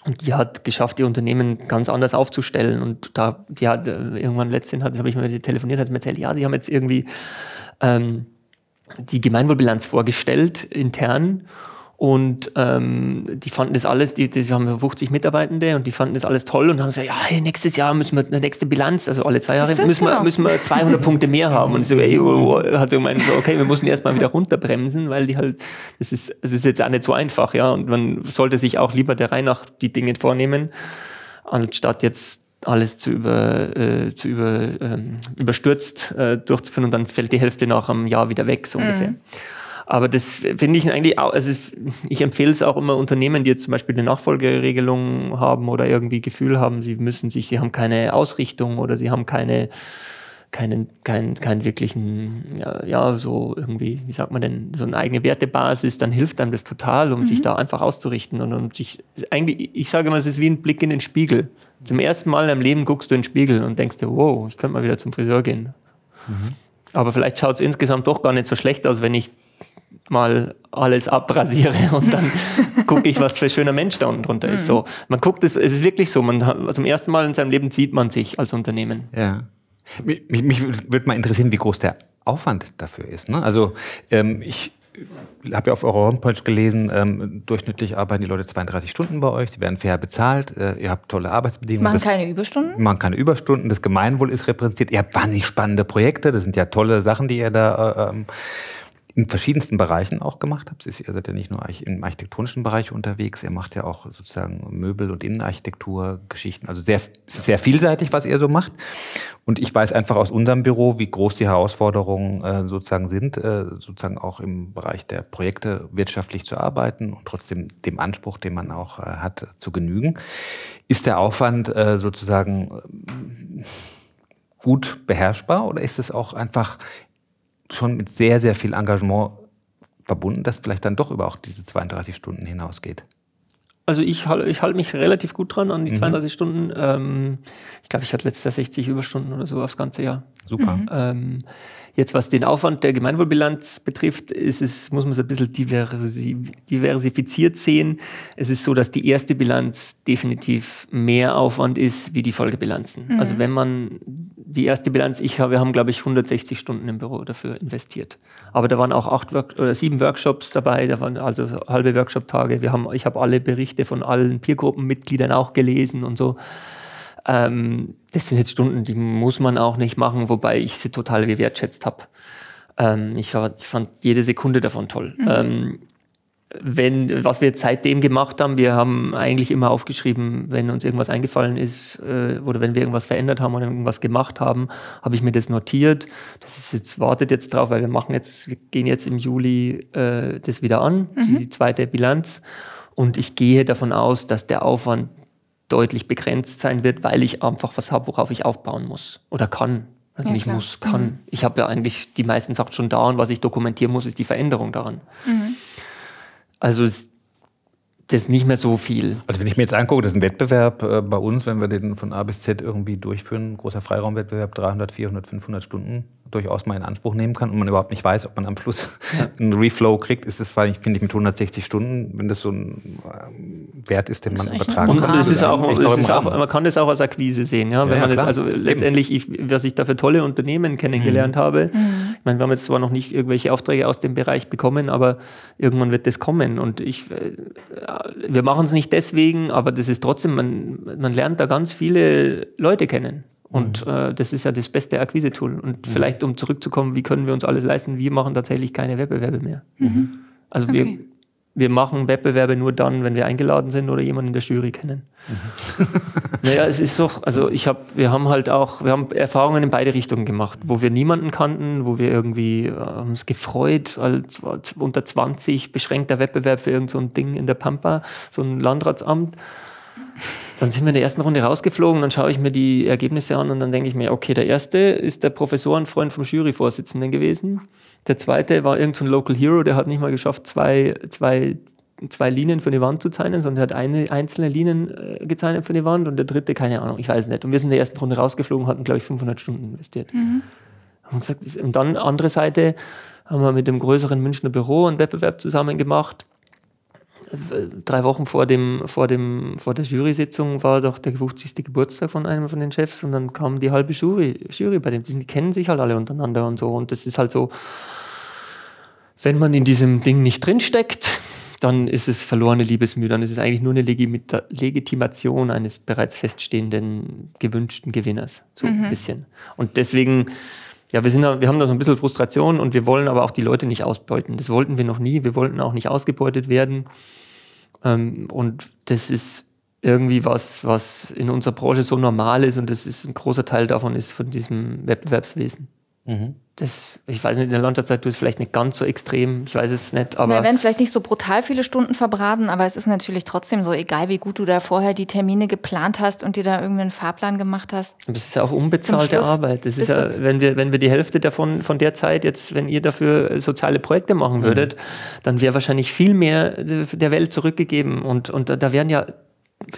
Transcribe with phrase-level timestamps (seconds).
[0.03, 2.81] Und die hat geschafft, ihr Unternehmen ganz anders aufzustellen.
[2.81, 6.17] Und da, die hat äh, irgendwann letztens habe ich ihr telefoniert, hat sie mir erzählt,
[6.17, 7.05] ja, sie haben jetzt irgendwie
[7.81, 8.25] ähm,
[8.97, 11.47] die Gemeinwohlbilanz vorgestellt intern.
[12.01, 16.25] Und ähm, die fanden das alles, die, die haben 50 Mitarbeitende und die fanden das
[16.25, 19.23] alles toll und haben gesagt, ja, hey, nächstes Jahr müssen wir eine nächste Bilanz, also
[19.23, 21.75] alle zwei Jahre müssen wir, müssen wir 200 Punkte mehr haben.
[21.75, 22.17] Und ich so, ey,
[22.75, 25.61] hat gemeint, so, okay, wir müssen erst mal wieder runterbremsen, weil die halt,
[25.99, 27.69] das ist, das ist jetzt auch nicht so einfach, ja.
[27.69, 30.71] Und man sollte sich auch lieber der Reihe nach die Dinge vornehmen,
[31.43, 37.31] anstatt jetzt alles zu, über, äh, zu über, ähm, überstürzt äh, durchzuführen und dann fällt
[37.31, 39.13] die Hälfte nach einem Jahr wieder weg, so ungefähr.
[39.91, 41.73] Aber das finde ich eigentlich auch, also es,
[42.07, 46.21] ich empfehle es auch immer Unternehmen, die jetzt zum Beispiel eine Nachfolgeregelung haben oder irgendwie
[46.21, 49.67] Gefühl haben, sie müssen sich, sie haben keine Ausrichtung oder sie haben keine,
[50.51, 55.25] keinen, keinen, keinen wirklichen, ja, ja, so irgendwie, wie sagt man denn, so eine eigene
[55.25, 59.71] Wertebasis, dann hilft einem das total, um sich da einfach auszurichten und um sich, eigentlich,
[59.73, 61.49] ich sage immer, es ist wie ein Blick in den Spiegel.
[61.83, 64.47] Zum ersten Mal in deinem Leben guckst du in den Spiegel und denkst dir, wow,
[64.47, 65.73] ich könnte mal wieder zum Friseur gehen.
[66.93, 69.31] Aber vielleicht schaut es insgesamt doch gar nicht so schlecht aus, wenn ich
[70.11, 72.31] mal alles abrasiere und dann
[72.87, 74.65] gucke ich, was für ein schöner Mensch da unten drunter ist.
[74.65, 76.39] So, man guckt, es, es ist wirklich so, man
[76.73, 79.07] zum ersten Mal in seinem Leben sieht man sich als Unternehmen.
[79.15, 79.41] Ja.
[80.03, 83.29] Mich, mich, mich würde mal interessieren, wie groß der Aufwand dafür ist.
[83.29, 83.41] Ne?
[83.43, 83.73] Also
[84.09, 84.71] ähm, ich
[85.53, 89.51] habe ja auf eurer Homepage gelesen, ähm, durchschnittlich arbeiten die Leute 32 Stunden bei euch,
[89.51, 91.85] sie werden fair bezahlt, äh, ihr habt tolle Arbeitsbedingungen.
[91.85, 92.81] Machen Das- keine Überstunden?
[92.81, 94.91] man keine Überstunden, das Gemeinwohl ist repräsentiert.
[94.91, 98.25] Ihr habt wahnsinnig spannende Projekte, das sind ja tolle Sachen, die ihr da äh, ähm,
[99.13, 100.85] in verschiedensten Bereichen auch gemacht habt.
[100.85, 105.11] Ihr seid ja nicht nur im architektonischen Bereich unterwegs, ihr macht ja auch sozusagen Möbel-
[105.11, 106.67] und Innenarchitektur, Geschichten.
[106.67, 108.71] Also sehr, es ist sehr vielseitig, was ihr so macht.
[109.45, 113.65] Und ich weiß einfach aus unserem Büro, wie groß die Herausforderungen äh, sozusagen sind, äh,
[113.77, 118.71] sozusagen auch im Bereich der Projekte wirtschaftlich zu arbeiten und trotzdem dem Anspruch, den man
[118.71, 120.17] auch äh, hat, zu genügen.
[120.87, 122.81] Ist der Aufwand äh, sozusagen
[124.59, 126.77] gut beherrschbar oder ist es auch einfach
[127.73, 129.31] schon mit sehr, sehr viel Engagement
[130.03, 133.05] verbunden, das vielleicht dann doch über auch diese 32 Stunden hinausgeht?
[133.85, 136.71] Also ich, ich halte mich relativ gut dran an die 32 Stunden.
[136.75, 137.39] Ähm,
[137.83, 140.23] ich glaube, ich hatte letztes Jahr 60 Überstunden oder so aufs ganze Jahr.
[140.45, 140.79] Super.
[140.91, 141.43] Ähm,
[141.95, 146.37] jetzt, was den Aufwand der Gemeinwohlbilanz betrifft, ist es, muss man es ein bisschen diversi
[146.69, 147.99] diversifiziert sehen.
[148.35, 153.19] Es ist so, dass die erste Bilanz definitiv mehr Aufwand ist wie die Folgebilanzen.
[153.19, 153.99] Also wenn man
[154.51, 158.19] die erste Bilanz, ich habe, wir haben, glaube ich, 160 Stunden im Büro dafür investiert.
[158.53, 162.61] Aber da waren auch acht Work oder sieben Workshops dabei, da waren also halbe Workshop-Tage.
[162.61, 166.35] Wir haben, ich habe alle Berichte von allen Peergruppenmitgliedern auch gelesen und so.
[167.25, 171.25] Ähm, das sind jetzt Stunden, die muss man auch nicht machen, wobei ich sie total
[171.25, 172.03] gewertschätzt habe.
[172.77, 175.15] Ähm, ich, ich fand jede Sekunde davon toll.
[175.27, 175.79] Ähm,
[176.59, 181.09] wenn, was wir jetzt seitdem gemacht haben, wir haben eigentlich immer aufgeschrieben, wenn uns irgendwas
[181.09, 184.67] eingefallen ist äh, oder wenn wir irgendwas verändert haben oder irgendwas gemacht haben,
[185.01, 186.07] habe ich mir das notiert.
[186.41, 189.87] Das ist jetzt, wartet jetzt drauf, weil wir machen jetzt, wir gehen jetzt im Juli
[189.93, 191.09] äh, das wieder an,
[191.39, 192.41] die zweite Bilanz.
[192.95, 195.09] Und ich gehe davon aus, dass der Aufwand
[195.71, 199.87] deutlich begrenzt sein wird, weil ich einfach was habe, worauf ich aufbauen muss oder kann.
[200.13, 200.55] Also Ja, nicht klar.
[200.55, 201.19] muss, kann.
[201.27, 204.19] Ich habe ja eigentlich die meisten Sachen schon da und was ich dokumentieren muss, ist
[204.19, 204.99] die Veränderung daran.
[206.59, 207.09] Also ist
[208.07, 209.17] das nicht mehr so viel.
[209.27, 211.69] Also wenn ich mir jetzt angucke, das ist ein Wettbewerb äh, bei uns, wenn wir
[211.69, 216.75] den von A bis Z irgendwie durchführen, großer Freiraumwettbewerb, 300, 400, 500 Stunden durchaus mal
[216.75, 218.99] in Anspruch nehmen kann und man überhaupt nicht weiß, ob man am Schluss
[219.39, 223.67] einen Reflow kriegt, ist das, finde ich, mit 160 Stunden, wenn das so ein ähm,
[223.85, 225.19] Wert ist, den man übertragen Und kann.
[225.19, 227.87] es ist auch, es ist auch, man kann das auch als Akquise sehen, ja.
[227.89, 231.69] Wenn Ja, man das, also letztendlich, ich, was ich da für tolle Unternehmen kennengelernt habe.
[231.73, 235.17] Ich meine, wir haben jetzt zwar noch nicht irgendwelche Aufträge aus dem Bereich bekommen, aber
[235.57, 236.59] irgendwann wird das kommen.
[236.59, 237.33] Und ich, äh,
[238.29, 242.47] wir machen es nicht deswegen, aber das ist trotzdem, man, man lernt da ganz viele
[242.57, 243.23] Leute kennen.
[243.51, 243.91] Und Mhm.
[243.91, 245.59] äh, das ist ja das beste Akquise-Tool.
[245.59, 247.97] Und vielleicht, um zurückzukommen, wie können wir uns alles leisten?
[247.97, 249.63] Wir machen tatsächlich keine Wettbewerbe mehr.
[250.49, 250.99] Also wir, Okay.
[251.55, 255.01] wir machen Wettbewerbe nur dann, wenn wir eingeladen sind oder jemanden in der Jury kennen.
[256.43, 259.69] naja, es ist so, also ich habe, wir haben halt auch, wir haben Erfahrungen in
[259.69, 262.71] beide Richtungen gemacht, wo wir niemanden kannten, wo wir irgendwie äh,
[263.01, 264.41] uns gefreut, als
[264.77, 269.35] unter 20 beschränkter Wettbewerb für irgend so ein Ding in der Pampa, so ein Landratsamt.
[270.59, 273.49] Dann sind wir in der ersten Runde rausgeflogen, dann schaue ich mir die Ergebnisse an
[273.49, 277.61] und dann denke ich mir, okay, der erste ist der Professorenfreund vom Juryvorsitzenden gewesen.
[278.07, 281.57] Der zweite war irgendein so ein Local Hero, der hat nicht mal geschafft, zwei, zwei,
[282.09, 285.65] zwei Linien für die Wand zu zeichnen, sondern der hat eine einzelne Linien äh, gezeichnet
[285.65, 287.45] für die Wand und der dritte, keine Ahnung, ich weiß nicht.
[287.45, 290.09] Und wir sind in der ersten Runde rausgeflogen, hatten, glaube ich, 500 Stunden investiert.
[291.11, 292.75] Das- und dann andere Seite
[293.25, 296.25] haben wir mit dem größeren Münchner Büro einen Wettbewerb zusammen gemacht
[297.85, 301.55] drei Wochen vor, dem, vor, dem, vor der Jury-Sitzung war doch der 50.
[301.55, 305.03] Geburtstag von einem von den Chefs und dann kam die halbe Jury, Jury bei dem.
[305.03, 306.73] Die, kennen sich halt alle untereinander und so.
[306.73, 307.49] Und das ist halt so,
[309.21, 311.21] wenn man in diesem Ding nicht drinsteckt,
[311.59, 313.07] dann ist es verlorene Liebesmühe.
[313.07, 318.43] Dann ist es eigentlich nur eine Legimita Legitimation eines bereits feststehenden, gewünschten Gewinners.
[318.55, 319.27] So ein bisschen.
[319.57, 320.25] Und deswegen,
[320.91, 323.23] ja, wir, sind da, wir haben da so ein bisschen Frustration und wir wollen aber
[323.23, 324.37] auch die Leute nicht ausbeuten.
[324.37, 325.23] Das wollten wir noch nie.
[325.23, 326.85] Wir wollten auch nicht ausgebeutet werden.
[327.83, 332.85] Ähm, und das ist, irgendwie was, was in unserer Branche so normal ist und das
[332.85, 335.67] ist ein großer Teil davon ist von diesem Wettbewerbswesen.
[336.05, 336.35] Mhm.
[336.57, 339.55] Das, ich weiß nicht, in der Landwirtschaft ist es vielleicht nicht ganz so extrem, ich
[339.55, 340.35] weiß es nicht, aber.
[340.35, 343.71] Wir werden vielleicht nicht so brutal viele Stunden verbraten, aber es ist natürlich trotzdem so,
[343.71, 346.91] egal wie gut du da vorher die Termine geplant hast und dir da irgendwie einen
[346.91, 347.97] Fahrplan gemacht hast.
[348.07, 349.65] Das ist ja auch unbezahlte Arbeit.
[349.65, 352.67] Das ist ja, wenn wir, wenn wir die Hälfte davon, von der Zeit jetzt, wenn
[352.69, 354.75] ihr dafür soziale Projekte machen würdet,
[355.23, 359.05] dann wäre wahrscheinlich viel mehr der Welt zurückgegeben und, und da- da wären ja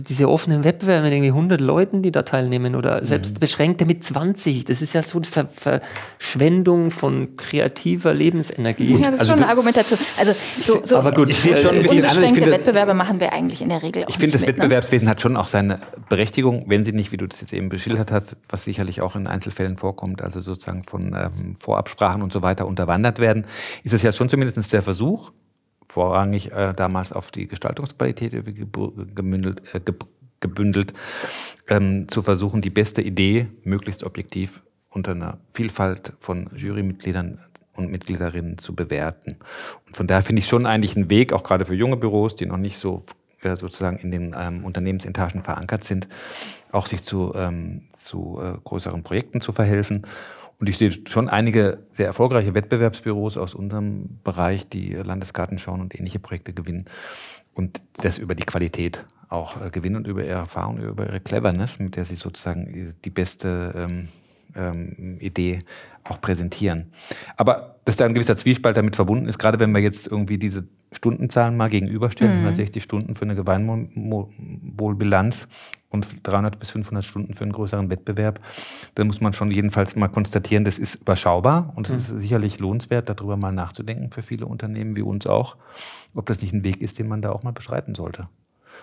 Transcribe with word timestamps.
diese 0.07 0.29
offenen 0.29 0.63
Wettbewerbe 0.63 1.03
mit 1.03 1.13
irgendwie 1.13 1.29
100 1.29 1.61
Leuten, 1.61 2.01
die 2.01 2.11
da 2.11 2.23
teilnehmen 2.23 2.75
oder 2.75 3.05
selbst 3.05 3.39
beschränkte 3.39 3.85
mit 3.85 4.03
20. 4.03 4.65
Das 4.65 4.81
ist 4.81 4.93
ja 4.93 5.03
so 5.03 5.19
eine 5.19 5.25
Ver 5.25 5.47
Verschwendung 5.53 6.91
von 6.91 7.37
kreativer 7.37 8.13
Lebensenergie. 8.13 8.95
Ja, 8.95 9.11
das 9.11 9.15
ist 9.15 9.19
Also 9.21 9.33
schon 9.33 9.41
eine 9.41 9.49
Argumentation. 9.49 9.99
Also 10.17 10.33
so, 10.61 10.79
so 10.83 10.97
Aber 10.97 11.11
gut, 11.11 11.29
Ich 11.29 11.37
sehe 11.37 11.53
es 11.53 11.61
schon 11.63 11.75
ein 11.75 11.83
bisschen 11.83 12.05
anders. 12.05 12.23
Ich 12.23 12.33
finde, 12.33 12.51
Wettbewerbe 12.51 12.93
machen 12.93 13.19
wir 13.19 13.33
eigentlich 13.33 13.61
in 13.61 13.69
der 13.69 13.83
Regel 13.83 14.05
auch 14.05 14.09
Ich 14.09 14.17
finde, 14.17 14.33
das 14.33 14.41
ne? 14.41 14.47
Wettbewerbswesen 14.47 15.09
hat 15.09 15.21
schon 15.21 15.37
auch 15.37 15.47
seine 15.47 15.79
Berechtigung, 16.09 16.65
wenn 16.67 16.85
sie 16.85 16.93
nicht, 16.93 17.11
wie 17.11 17.17
du 17.17 17.27
das 17.27 17.41
jetzt 17.41 17.53
eben 17.53 17.69
beschildert 17.69 18.11
hast, 18.11 18.37
was 18.49 18.63
sicherlich 18.63 19.01
auch 19.01 19.15
in 19.15 19.27
Einzelfällen 19.27 19.77
vorkommt, 19.77 20.21
also 20.21 20.39
sozusagen 20.39 20.83
von 20.83 21.13
ähm, 21.13 21.55
Vorabsprachen 21.59 22.21
und 22.21 22.31
so 22.31 22.41
weiter 22.41 22.67
unterwandert 22.67 23.19
werden, 23.19 23.45
ist 23.83 23.93
es 23.93 24.01
ja 24.01 24.11
schon 24.11 24.29
zumindest 24.29 24.73
der 24.73 24.81
Versuch, 24.81 25.31
vorrangig 25.93 26.51
äh, 26.51 26.73
damals 26.73 27.11
auf 27.13 27.29
die 27.29 27.47
Gestaltungsqualität 27.47 28.33
gemündelt, 29.15 29.61
äh, 29.73 29.79
geb- 29.79 30.07
gebündelt, 30.39 30.93
ähm, 31.69 32.07
zu 32.07 32.23
versuchen, 32.23 32.61
die 32.61 32.71
beste 32.71 33.01
Idee 33.01 33.47
möglichst 33.63 34.03
objektiv 34.03 34.61
unter 34.89 35.11
einer 35.11 35.37
Vielfalt 35.53 36.13
von 36.19 36.49
Jurymitgliedern 36.55 37.39
und 37.75 37.91
Mitgliederinnen 37.91 38.57
zu 38.57 38.75
bewerten. 38.75 39.37
Und 39.85 39.95
von 39.95 40.07
daher 40.07 40.23
finde 40.23 40.39
ich 40.39 40.47
schon 40.47 40.65
eigentlich 40.65 40.95
einen 40.95 41.09
Weg, 41.09 41.31
auch 41.31 41.43
gerade 41.43 41.65
für 41.65 41.75
junge 41.75 41.97
Büros, 41.97 42.35
die 42.35 42.47
noch 42.47 42.57
nicht 42.57 42.77
so 42.77 43.03
äh, 43.41 43.55
sozusagen 43.55 43.97
in 43.97 44.09
den 44.09 44.35
ähm, 44.37 44.65
Unternehmensetagen 44.65 45.43
verankert 45.43 45.83
sind, 45.83 46.07
auch 46.71 46.87
sich 46.87 47.03
zu, 47.03 47.33
ähm, 47.35 47.83
zu 47.93 48.39
äh, 48.41 48.57
größeren 48.63 49.03
Projekten 49.03 49.41
zu 49.41 49.51
verhelfen. 49.51 50.07
Und 50.63 50.69
ich 50.69 50.77
sehe 50.77 50.91
schon 51.09 51.27
einige 51.27 51.79
sehr 51.91 52.05
erfolgreiche 52.05 52.53
Wettbewerbsbüros 52.53 53.35
aus 53.35 53.53
unserem 53.53 54.19
Bereich, 54.23 54.69
die 54.69 54.93
Landesgartenschauen 54.93 55.81
und 55.81 55.93
ähnliche 55.93 56.19
Projekte 56.19 56.53
gewinnen 56.53 56.85
und 57.53 57.81
das 58.01 58.17
über 58.17 58.33
die 58.33 58.45
Qualität 58.45 59.03
auch 59.27 59.61
äh, 59.61 59.71
gewinnen 59.71 59.97
und 59.97 60.07
über 60.07 60.23
ihre 60.23 60.35
Erfahrung, 60.35 60.77
über 60.77 61.05
ihre 61.05 61.19
Cleverness, 61.19 61.79
mit 61.79 61.97
der 61.97 62.05
sie 62.05 62.15
sozusagen 62.15 62.95
die 63.03 63.09
beste 63.09 63.73
ähm, 63.75 64.07
ähm, 64.55 65.17
Idee 65.19 65.59
auch 66.05 66.21
präsentieren. 66.21 66.93
Aber 67.35 67.75
dass 67.83 67.97
da 67.97 68.05
ein 68.05 68.13
gewisser 68.13 68.37
Zwiespalt 68.37 68.77
damit 68.77 68.95
verbunden 68.95 69.27
ist, 69.27 69.39
gerade 69.39 69.59
wenn 69.59 69.73
wir 69.73 69.81
jetzt 69.81 70.07
irgendwie 70.07 70.37
diese 70.37 70.63
Stundenzahlen 70.93 71.57
mal 71.57 71.69
gegenüberstellen, 71.69 72.35
160 72.35 72.81
Stunden 72.81 73.15
für 73.15 73.25
eine 73.25 73.35
Gemeinwohlbilanz 73.35 75.49
und 75.93 76.07
300 76.23 76.59
bis 76.59 76.71
500 76.71 77.05
Stunden 77.05 77.33
für 77.33 77.43
einen 77.43 77.53
größeren 77.53 77.89
Wettbewerb, 77.89 78.39
dann 78.95 79.07
muss 79.07 79.21
man 79.21 79.31
schon 79.33 79.51
jedenfalls 79.51 79.95
mal 79.95 80.09
konstatieren, 80.09 80.65
das 80.65 80.79
ist 80.79 80.95
überschaubar 80.95 81.71
und 81.75 81.89
es 81.89 82.09
ist 82.09 82.19
sicherlich 82.19 82.59
lohnenswert, 82.59 83.07
darüber 83.07 83.37
mal 83.37 83.53
nachzudenken 83.53 84.11
für 84.11 84.23
viele 84.23 84.45
Unternehmen 84.45 84.95
wie 84.95 85.01
uns 85.03 85.27
auch, 85.27 85.55
ob 86.13 86.25
das 86.25 86.41
nicht 86.41 86.53
ein 86.53 86.63
Weg 86.63 86.81
ist, 86.81 86.99
den 86.99 87.07
man 87.07 87.21
da 87.21 87.31
auch 87.31 87.43
mal 87.43 87.53
beschreiten 87.53 87.95
sollte. 87.95 88.27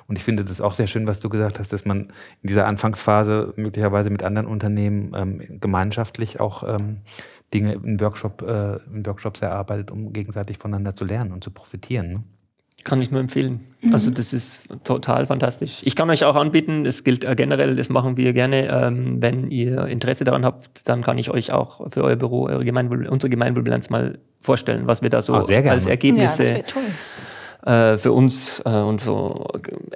Und 0.06 0.16
ich 0.16 0.24
finde 0.24 0.44
das 0.44 0.61
auch 0.61 0.74
sehr 0.74 0.86
schön, 0.86 1.06
was 1.06 1.20
du 1.20 1.28
gesagt 1.28 1.58
hast, 1.58 1.72
dass 1.72 1.84
man 1.84 2.12
in 2.42 2.48
dieser 2.48 2.66
Anfangsphase 2.66 3.52
möglicherweise 3.56 4.11
mit 4.11 4.22
anderen 4.22 4.46
Unternehmen 4.46 5.12
ähm, 5.14 5.61
gemeinschaftlich 5.61 6.40
auch 6.40 6.62
ähm, 6.62 6.98
Dinge 7.52 7.74
in, 7.74 8.00
Workshop, 8.00 8.42
äh, 8.42 8.76
in 8.92 9.04
Workshops 9.04 9.42
erarbeitet, 9.42 9.90
um 9.90 10.12
gegenseitig 10.12 10.58
voneinander 10.58 10.94
zu 10.94 11.04
lernen 11.04 11.32
und 11.32 11.42
zu 11.42 11.50
profitieren. 11.50 12.12
Ne? 12.12 12.24
Kann 12.85 13.01
ich 13.03 13.11
nur 13.11 13.20
empfehlen. 13.20 13.61
Also 13.93 14.11
das 14.11 14.33
ist 14.33 14.61
total 14.85 15.26
fantastisch. 15.26 15.81
Ich 15.85 15.97
kann 15.97 16.09
euch 16.11 16.24
auch 16.24 16.37
anbieten, 16.37 16.85
es 16.87 17.03
gilt 17.05 17.24
äh, 17.24 17.35
generell, 17.35 17.76
das 17.76 17.89
machen 17.89 18.16
wir 18.16 18.33
gerne. 18.33 18.68
Ähm, 18.68 19.20
wenn 19.20 19.51
ihr 19.51 19.87
Interesse 19.87 20.24
daran 20.24 20.45
habt, 20.45 20.89
dann 20.89 21.03
kann 21.03 21.18
ich 21.18 21.31
euch 21.31 21.53
auch 21.53 21.91
für 21.91 22.05
euer 22.05 22.16
Büro 22.16 22.47
eure 22.47 22.64
Gemeinwohl, 22.64 23.07
unsere 23.07 23.31
Gemeinwohlbilanz 23.31 23.89
mal 23.91 24.18
vorstellen, 24.41 24.83
was 24.87 25.03
wir 25.03 25.11
da 25.11 25.22
so 25.22 25.33
gerne. 25.33 25.45
als 25.47 25.51
Ja, 25.51 25.74
das 25.74 25.87
Ergebnisse 25.87 26.62
toll. 26.66 27.72
äh, 27.72 27.99
für 27.99 28.12
uns 28.12 28.61
äh, 28.64 28.70
und 28.70 29.01
so 29.01 29.47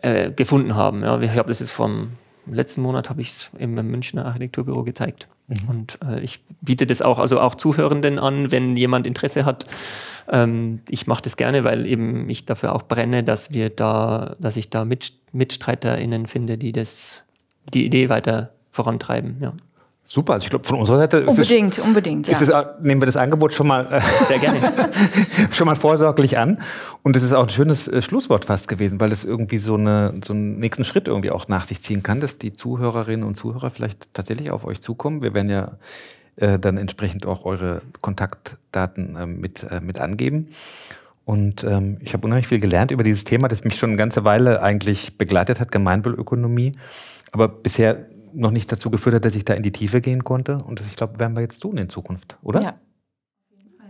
äh, 0.02 0.30
gefunden 0.30 0.74
haben. 0.74 1.02
Ja, 1.02 1.20
ich 1.20 1.30
habe 1.36 1.48
das 1.48 1.60
jetzt 1.60 1.72
vom 1.72 2.10
letzten 2.46 2.82
Monat 2.82 3.10
habe 3.10 3.20
ich 3.20 3.28
es 3.28 3.50
im 3.58 3.74
Münchner 3.74 4.26
Architekturbüro 4.26 4.84
gezeigt. 4.84 5.28
Und 5.68 5.98
äh, 6.02 6.20
ich 6.20 6.42
biete 6.62 6.86
das 6.86 7.02
auch, 7.02 7.18
also 7.18 7.40
auch 7.40 7.54
Zuhörenden 7.54 8.18
an, 8.18 8.50
wenn 8.50 8.76
jemand 8.76 9.06
Interesse 9.06 9.44
hat. 9.44 9.66
Ähm, 10.28 10.80
ich 10.88 11.06
mache 11.06 11.22
das 11.22 11.36
gerne, 11.36 11.64
weil 11.64 11.86
eben 11.86 12.30
ich 12.30 12.46
dafür 12.46 12.74
auch 12.74 12.82
brenne, 12.82 13.22
dass 13.24 13.52
wir 13.52 13.68
da, 13.68 14.36
dass 14.38 14.56
ich 14.56 14.70
da 14.70 14.84
Mit 14.84 15.12
MitstreiterInnen 15.32 16.26
finde, 16.26 16.56
die 16.56 16.72
das, 16.72 17.24
die 17.74 17.84
Idee 17.84 18.08
weiter 18.08 18.52
vorantreiben. 18.70 19.36
Ja. 19.40 19.52
Super, 20.06 20.34
also 20.34 20.44
ich 20.44 20.50
glaube, 20.50 20.66
von 20.66 20.78
unserer 20.78 20.98
Seite 20.98 21.16
ist 21.18 21.30
Unbedingt, 21.30 21.78
unbedingt, 21.78 22.28
ja. 22.28 22.60
äh, 22.60 22.66
nehmen 22.82 23.00
wir 23.00 23.06
das 23.06 23.16
Angebot 23.16 23.54
schon 23.54 23.66
mal, 23.66 23.86
äh, 23.90 24.00
Sehr 24.28 24.38
gerne. 24.38 24.58
schon 25.50 25.66
mal 25.66 25.76
vorsorglich 25.76 26.36
an. 26.36 26.60
Und 27.02 27.16
es 27.16 27.22
ist 27.22 27.32
auch 27.32 27.44
ein 27.44 27.48
schönes 27.48 27.88
äh, 27.88 28.02
Schlusswort 28.02 28.44
fast 28.44 28.68
gewesen, 28.68 29.00
weil 29.00 29.12
es 29.12 29.24
irgendwie 29.24 29.56
so, 29.56 29.76
eine, 29.76 30.14
so 30.22 30.34
einen 30.34 30.60
nächsten 30.60 30.84
Schritt 30.84 31.08
irgendwie 31.08 31.30
auch 31.30 31.48
nach 31.48 31.66
sich 31.66 31.82
ziehen 31.82 32.02
kann, 32.02 32.20
dass 32.20 32.36
die 32.36 32.52
Zuhörerinnen 32.52 33.26
und 33.26 33.34
Zuhörer 33.34 33.70
vielleicht 33.70 34.12
tatsächlich 34.12 34.50
auf 34.50 34.66
euch 34.66 34.82
zukommen. 34.82 35.22
Wir 35.22 35.32
werden 35.32 35.48
ja 35.48 35.72
äh, 36.36 36.58
dann 36.58 36.76
entsprechend 36.76 37.24
auch 37.24 37.46
eure 37.46 37.80
Kontaktdaten 38.02 39.16
äh, 39.16 39.26
mit, 39.26 39.62
äh, 39.70 39.80
mit 39.80 39.98
angeben. 39.98 40.48
Und 41.24 41.64
ähm, 41.64 41.96
ich 42.02 42.12
habe 42.12 42.26
unheimlich 42.26 42.48
viel 42.48 42.60
gelernt 42.60 42.90
über 42.90 43.04
dieses 43.04 43.24
Thema, 43.24 43.48
das 43.48 43.64
mich 43.64 43.78
schon 43.78 43.90
eine 43.90 43.96
ganze 43.96 44.24
Weile 44.24 44.60
eigentlich 44.60 45.16
begleitet 45.16 45.60
hat, 45.60 45.72
Gemeinwohlökonomie, 45.72 46.72
aber 47.32 47.48
bisher 47.48 48.06
noch 48.34 48.50
nicht 48.50 48.70
dazu 48.70 48.90
geführt 48.90 49.14
hat, 49.14 49.24
dass 49.24 49.36
ich 49.36 49.44
da 49.44 49.54
in 49.54 49.62
die 49.62 49.72
Tiefe 49.72 50.00
gehen 50.00 50.24
konnte. 50.24 50.58
Und 50.58 50.80
das, 50.80 50.86
ich 50.88 50.96
glaube, 50.96 51.18
werden 51.18 51.34
wir 51.34 51.42
jetzt 51.42 51.60
tun 51.60 51.78
in 51.78 51.88
Zukunft, 51.88 52.38
oder? 52.42 52.62
Ja. 52.62 52.74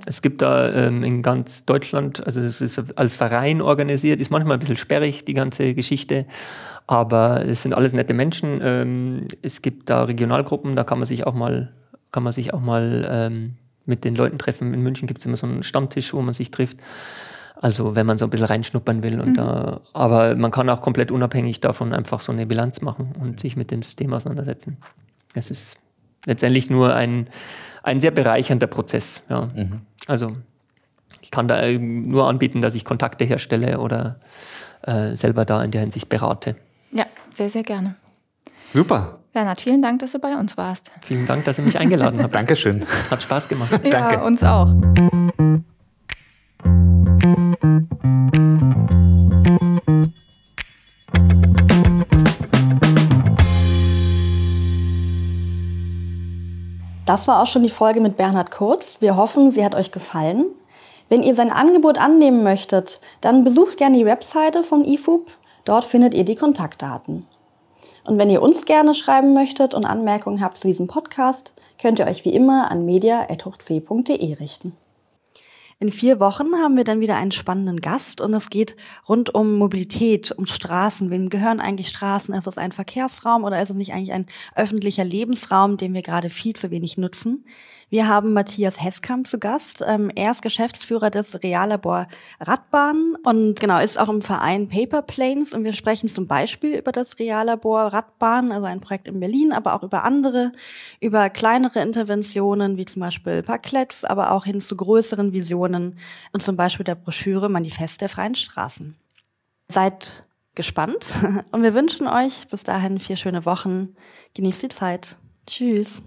Es 0.07 0.22
gibt 0.22 0.42
da 0.42 0.70
ähm, 0.72 1.03
in 1.03 1.22
ganz 1.22 1.64
Deutschland, 1.64 2.26
also 2.26 2.40
es 2.40 2.61
ist 2.61 2.82
als 2.97 3.14
Verein 3.14 3.62
organisiert, 3.62 4.20
ist 4.20 4.30
manchmal 4.30 4.57
ein 4.57 4.61
bisschen 4.61 4.76
sperrig, 4.76 5.24
die 5.24 5.34
ganze 5.34 5.72
Geschichte, 5.74 6.26
aber 6.86 7.47
es 7.47 7.62
sind 7.62 7.74
alles 7.74 7.95
nette 7.95 8.12
Menschen. 8.12 8.61
Ähm, 8.62 9.28
es 9.40 9.62
gibt 9.62 9.88
da 9.88 10.05
Regionalgruppen, 10.05 10.76
da 10.76 10.84
kann 10.84 10.99
man 10.99 11.07
sich 11.07 11.26
auch 11.26 11.34
mal, 11.34 11.72
kann 12.12 12.22
man 12.22 12.32
sich 12.32 12.53
auch 12.53 12.61
mal 12.61 13.07
ähm, 13.09 13.55
mit 13.86 14.05
den 14.05 14.14
Leuten 14.14 14.38
treffen. 14.38 14.74
In 14.74 14.82
München 14.82 15.07
gibt 15.07 15.20
es 15.20 15.26
immer 15.26 15.36
so 15.36 15.47
einen 15.47 15.62
Stammtisch, 15.62 16.12
wo 16.12 16.20
man 16.20 16.34
sich 16.34 16.51
trifft. 16.51 16.78
Also 17.55 17.94
wenn 17.94 18.07
man 18.07 18.18
so 18.18 18.26
ein 18.26 18.30
bisschen 18.30 18.46
reinschnuppern 18.46 19.02
will. 19.02 19.20
Und 19.20 19.34
da, 19.34 19.80
aber 19.92 20.34
man 20.34 20.50
kann 20.50 20.68
auch 20.68 20.82
komplett 20.82 21.11
unabhängig 21.11 21.61
davon 21.61 21.92
einfach 21.92 22.20
so 22.20 22.32
eine 22.32 22.46
Bilanz 22.46 22.80
machen 22.80 23.14
und 23.20 23.40
sich 23.40 23.57
mit 23.57 23.70
dem 23.70 23.82
System 23.82 24.12
auseinandersetzen. 24.12 24.76
Es 25.34 25.50
ist 25.50 25.78
letztendlich 26.26 26.68
nur 26.68 26.94
ein, 26.94 27.28
ein 27.82 28.00
sehr 28.00 28.11
bereichernder 28.11 28.66
Prozess. 28.66 29.22
Ja. 29.28 29.48
Also 30.07 30.36
ich 31.22 31.30
kann 31.30 31.48
da 31.48 31.66
nur 31.70 32.28
anbieten, 32.28 32.61
dass 32.61 32.74
ich 32.74 32.84
Kontakte 32.84 33.24
herstelle 33.24 33.78
oder 33.78 34.20
äh, 34.82 35.16
selber 35.16 35.44
da 35.44 35.62
in 35.62 35.70
der 35.70 35.80
Hinsicht 35.80 36.09
berate. 36.09 36.57
ja, 36.92 37.07
sehr, 37.32 37.48
sehr 37.48 37.62
gerne. 37.62 37.96
Super. 38.72 39.20
Bernhard, 39.32 39.61
vielen 39.61 39.82
Dank, 39.82 40.00
dass 40.00 40.12
du 40.12 40.18
bei 40.18 40.34
uns 40.36 40.57
warst. 40.57 40.92
Vielen 41.00 41.26
Dank, 41.26 41.44
dass 41.44 41.59
ihr 41.59 41.64
mich 41.64 41.78
eingeladen 41.78 42.22
habt. 42.22 42.34
Dankeschön. 42.34 42.84
Hat 43.11 43.22
Spaß 43.22 43.48
gemacht. 43.48 43.72
Danke. 43.72 44.14
Ja, 44.14 44.22
uns 44.22 44.42
auch. 44.42 44.74
Das 57.07 57.28
war 57.28 57.42
auch 57.42 57.46
schon 57.46 57.62
die 57.62 57.70
Folge 57.70 58.00
mit 58.00 58.16
Bernhard 58.16 58.50
Kurz. 58.50 58.96
Wir 59.00 59.18
hoffen, 59.18 59.50
sie 59.50 59.62
hat 59.62 59.74
euch 59.74 59.92
gefallen. 59.92 60.46
Wenn 61.11 61.22
ihr 61.22 61.34
sein 61.34 61.50
Angebot 61.50 61.98
annehmen 61.98 62.42
möchtet, 62.42 62.98
dann 63.20 63.44
besucht 63.44 63.76
gerne 63.76 63.98
die 63.98 64.07
Webseite 64.07 64.64
von 64.64 64.86
IFUB. 64.86 65.30
Dort 65.66 65.84
findet 65.84 66.14
ihr 66.14 66.24
die 66.24 66.34
Kontaktdaten. 66.34 67.26
Und 68.05 68.18
wenn 68.18 68.30
ihr 68.30 68.40
uns 68.40 68.64
gerne 68.64 68.94
schreiben 68.94 69.34
möchtet 69.34 69.74
und 69.74 69.84
Anmerkungen 69.84 70.40
habt 70.40 70.57
zu 70.57 70.66
diesem 70.66 70.86
Podcast, 70.86 71.52
könnt 71.80 71.98
ihr 71.98 72.07
euch 72.07 72.24
wie 72.24 72.32
immer 72.32 72.70
an 72.70 72.86
media.hochc.de 72.86 74.34
richten. 74.34 74.74
In 75.80 75.90
vier 75.90 76.20
Wochen 76.20 76.54
haben 76.54 76.76
wir 76.76 76.84
dann 76.84 77.00
wieder 77.00 77.16
einen 77.16 77.32
spannenden 77.32 77.80
Gast 77.80 78.20
und 78.20 78.32
es 78.32 78.48
geht 78.48 78.76
rund 79.08 79.34
um 79.34 79.58
Mobilität, 79.58 80.30
um 80.30 80.46
Straßen. 80.46 81.10
Wem 81.10 81.28
gehören 81.28 81.60
eigentlich 81.60 81.88
Straßen? 81.88 82.34
Ist 82.34 82.46
es 82.46 82.58
ein 82.58 82.72
Verkehrsraum 82.72 83.44
oder 83.44 83.60
ist 83.60 83.70
es 83.70 83.76
nicht 83.76 83.92
eigentlich 83.92 84.12
ein 84.12 84.26
öffentlicher 84.54 85.04
Lebensraum, 85.04 85.76
den 85.76 85.92
wir 85.92 86.02
gerade 86.02 86.30
viel 86.30 86.54
zu 86.54 86.70
wenig 86.70 86.96
nutzen? 86.96 87.44
Wir 87.91 88.09
haben 88.09 88.32
Matthias 88.32 88.82
Heskamp 88.82 89.26
zu 89.26 89.39
Gast. 89.39 89.85
Ähm, 89.87 90.11
er 90.14 90.30
ist 90.30 90.43
Geschäftsführer 90.43 91.11
des 91.11 91.43
Reallabor 91.43 92.09
Radbahn 92.41 93.16
und 93.24 93.61
genau 93.61 93.80
ist 93.80 93.99
auch 93.99 94.09
im 94.09 94.22
Verein 94.22 94.68
Paper 94.68 95.03
Planes 95.03 95.53
und 95.53 95.64
wir 95.64 95.72
sprechen 95.72 96.09
zum 96.09 96.26
Beispiel 96.26 96.76
über 96.76 96.93
das 96.93 97.18
Reallabor 97.18 97.93
Radbahn, 97.93 98.53
also 98.53 98.66
ein 98.66 98.80
Projekt 98.80 99.09
in 99.09 99.20
Berlin, 99.20 99.53
aber 99.53 99.74
auch 99.74 99.82
über 99.82 100.05
andere, 100.05 100.53
über 101.01 101.30
kleinere 101.30 101.80
Interventionen 101.80 102.76
wie 102.76 102.87
zum 102.87 103.01
Beispiel 103.01 103.43
Parklets, 103.43 104.05
aber 104.05 104.32
auch 104.32 104.45
hin 104.45 104.61
zu 104.61 104.76
größeren 104.76 105.32
Visionen 105.32 105.99
und 106.32 106.43
zum 106.43 106.57
Beispiel 106.57 106.85
der 106.85 106.95
Broschüre 106.95 107.49
Manifest 107.49 108.01
der 108.01 108.09
freien 108.09 108.35
Straßen. 108.35 108.97
Seid 109.68 110.24
gespannt 110.55 111.07
und 111.51 111.62
wir 111.62 111.74
wünschen 111.74 112.07
euch 112.07 112.49
bis 112.49 112.64
dahin 112.64 112.99
vier 112.99 113.16
schöne 113.16 113.45
Wochen. 113.45 113.97
Genießt 114.35 114.62
die 114.62 114.68
Zeit. 114.68 115.16
Tschüss. 115.47 116.03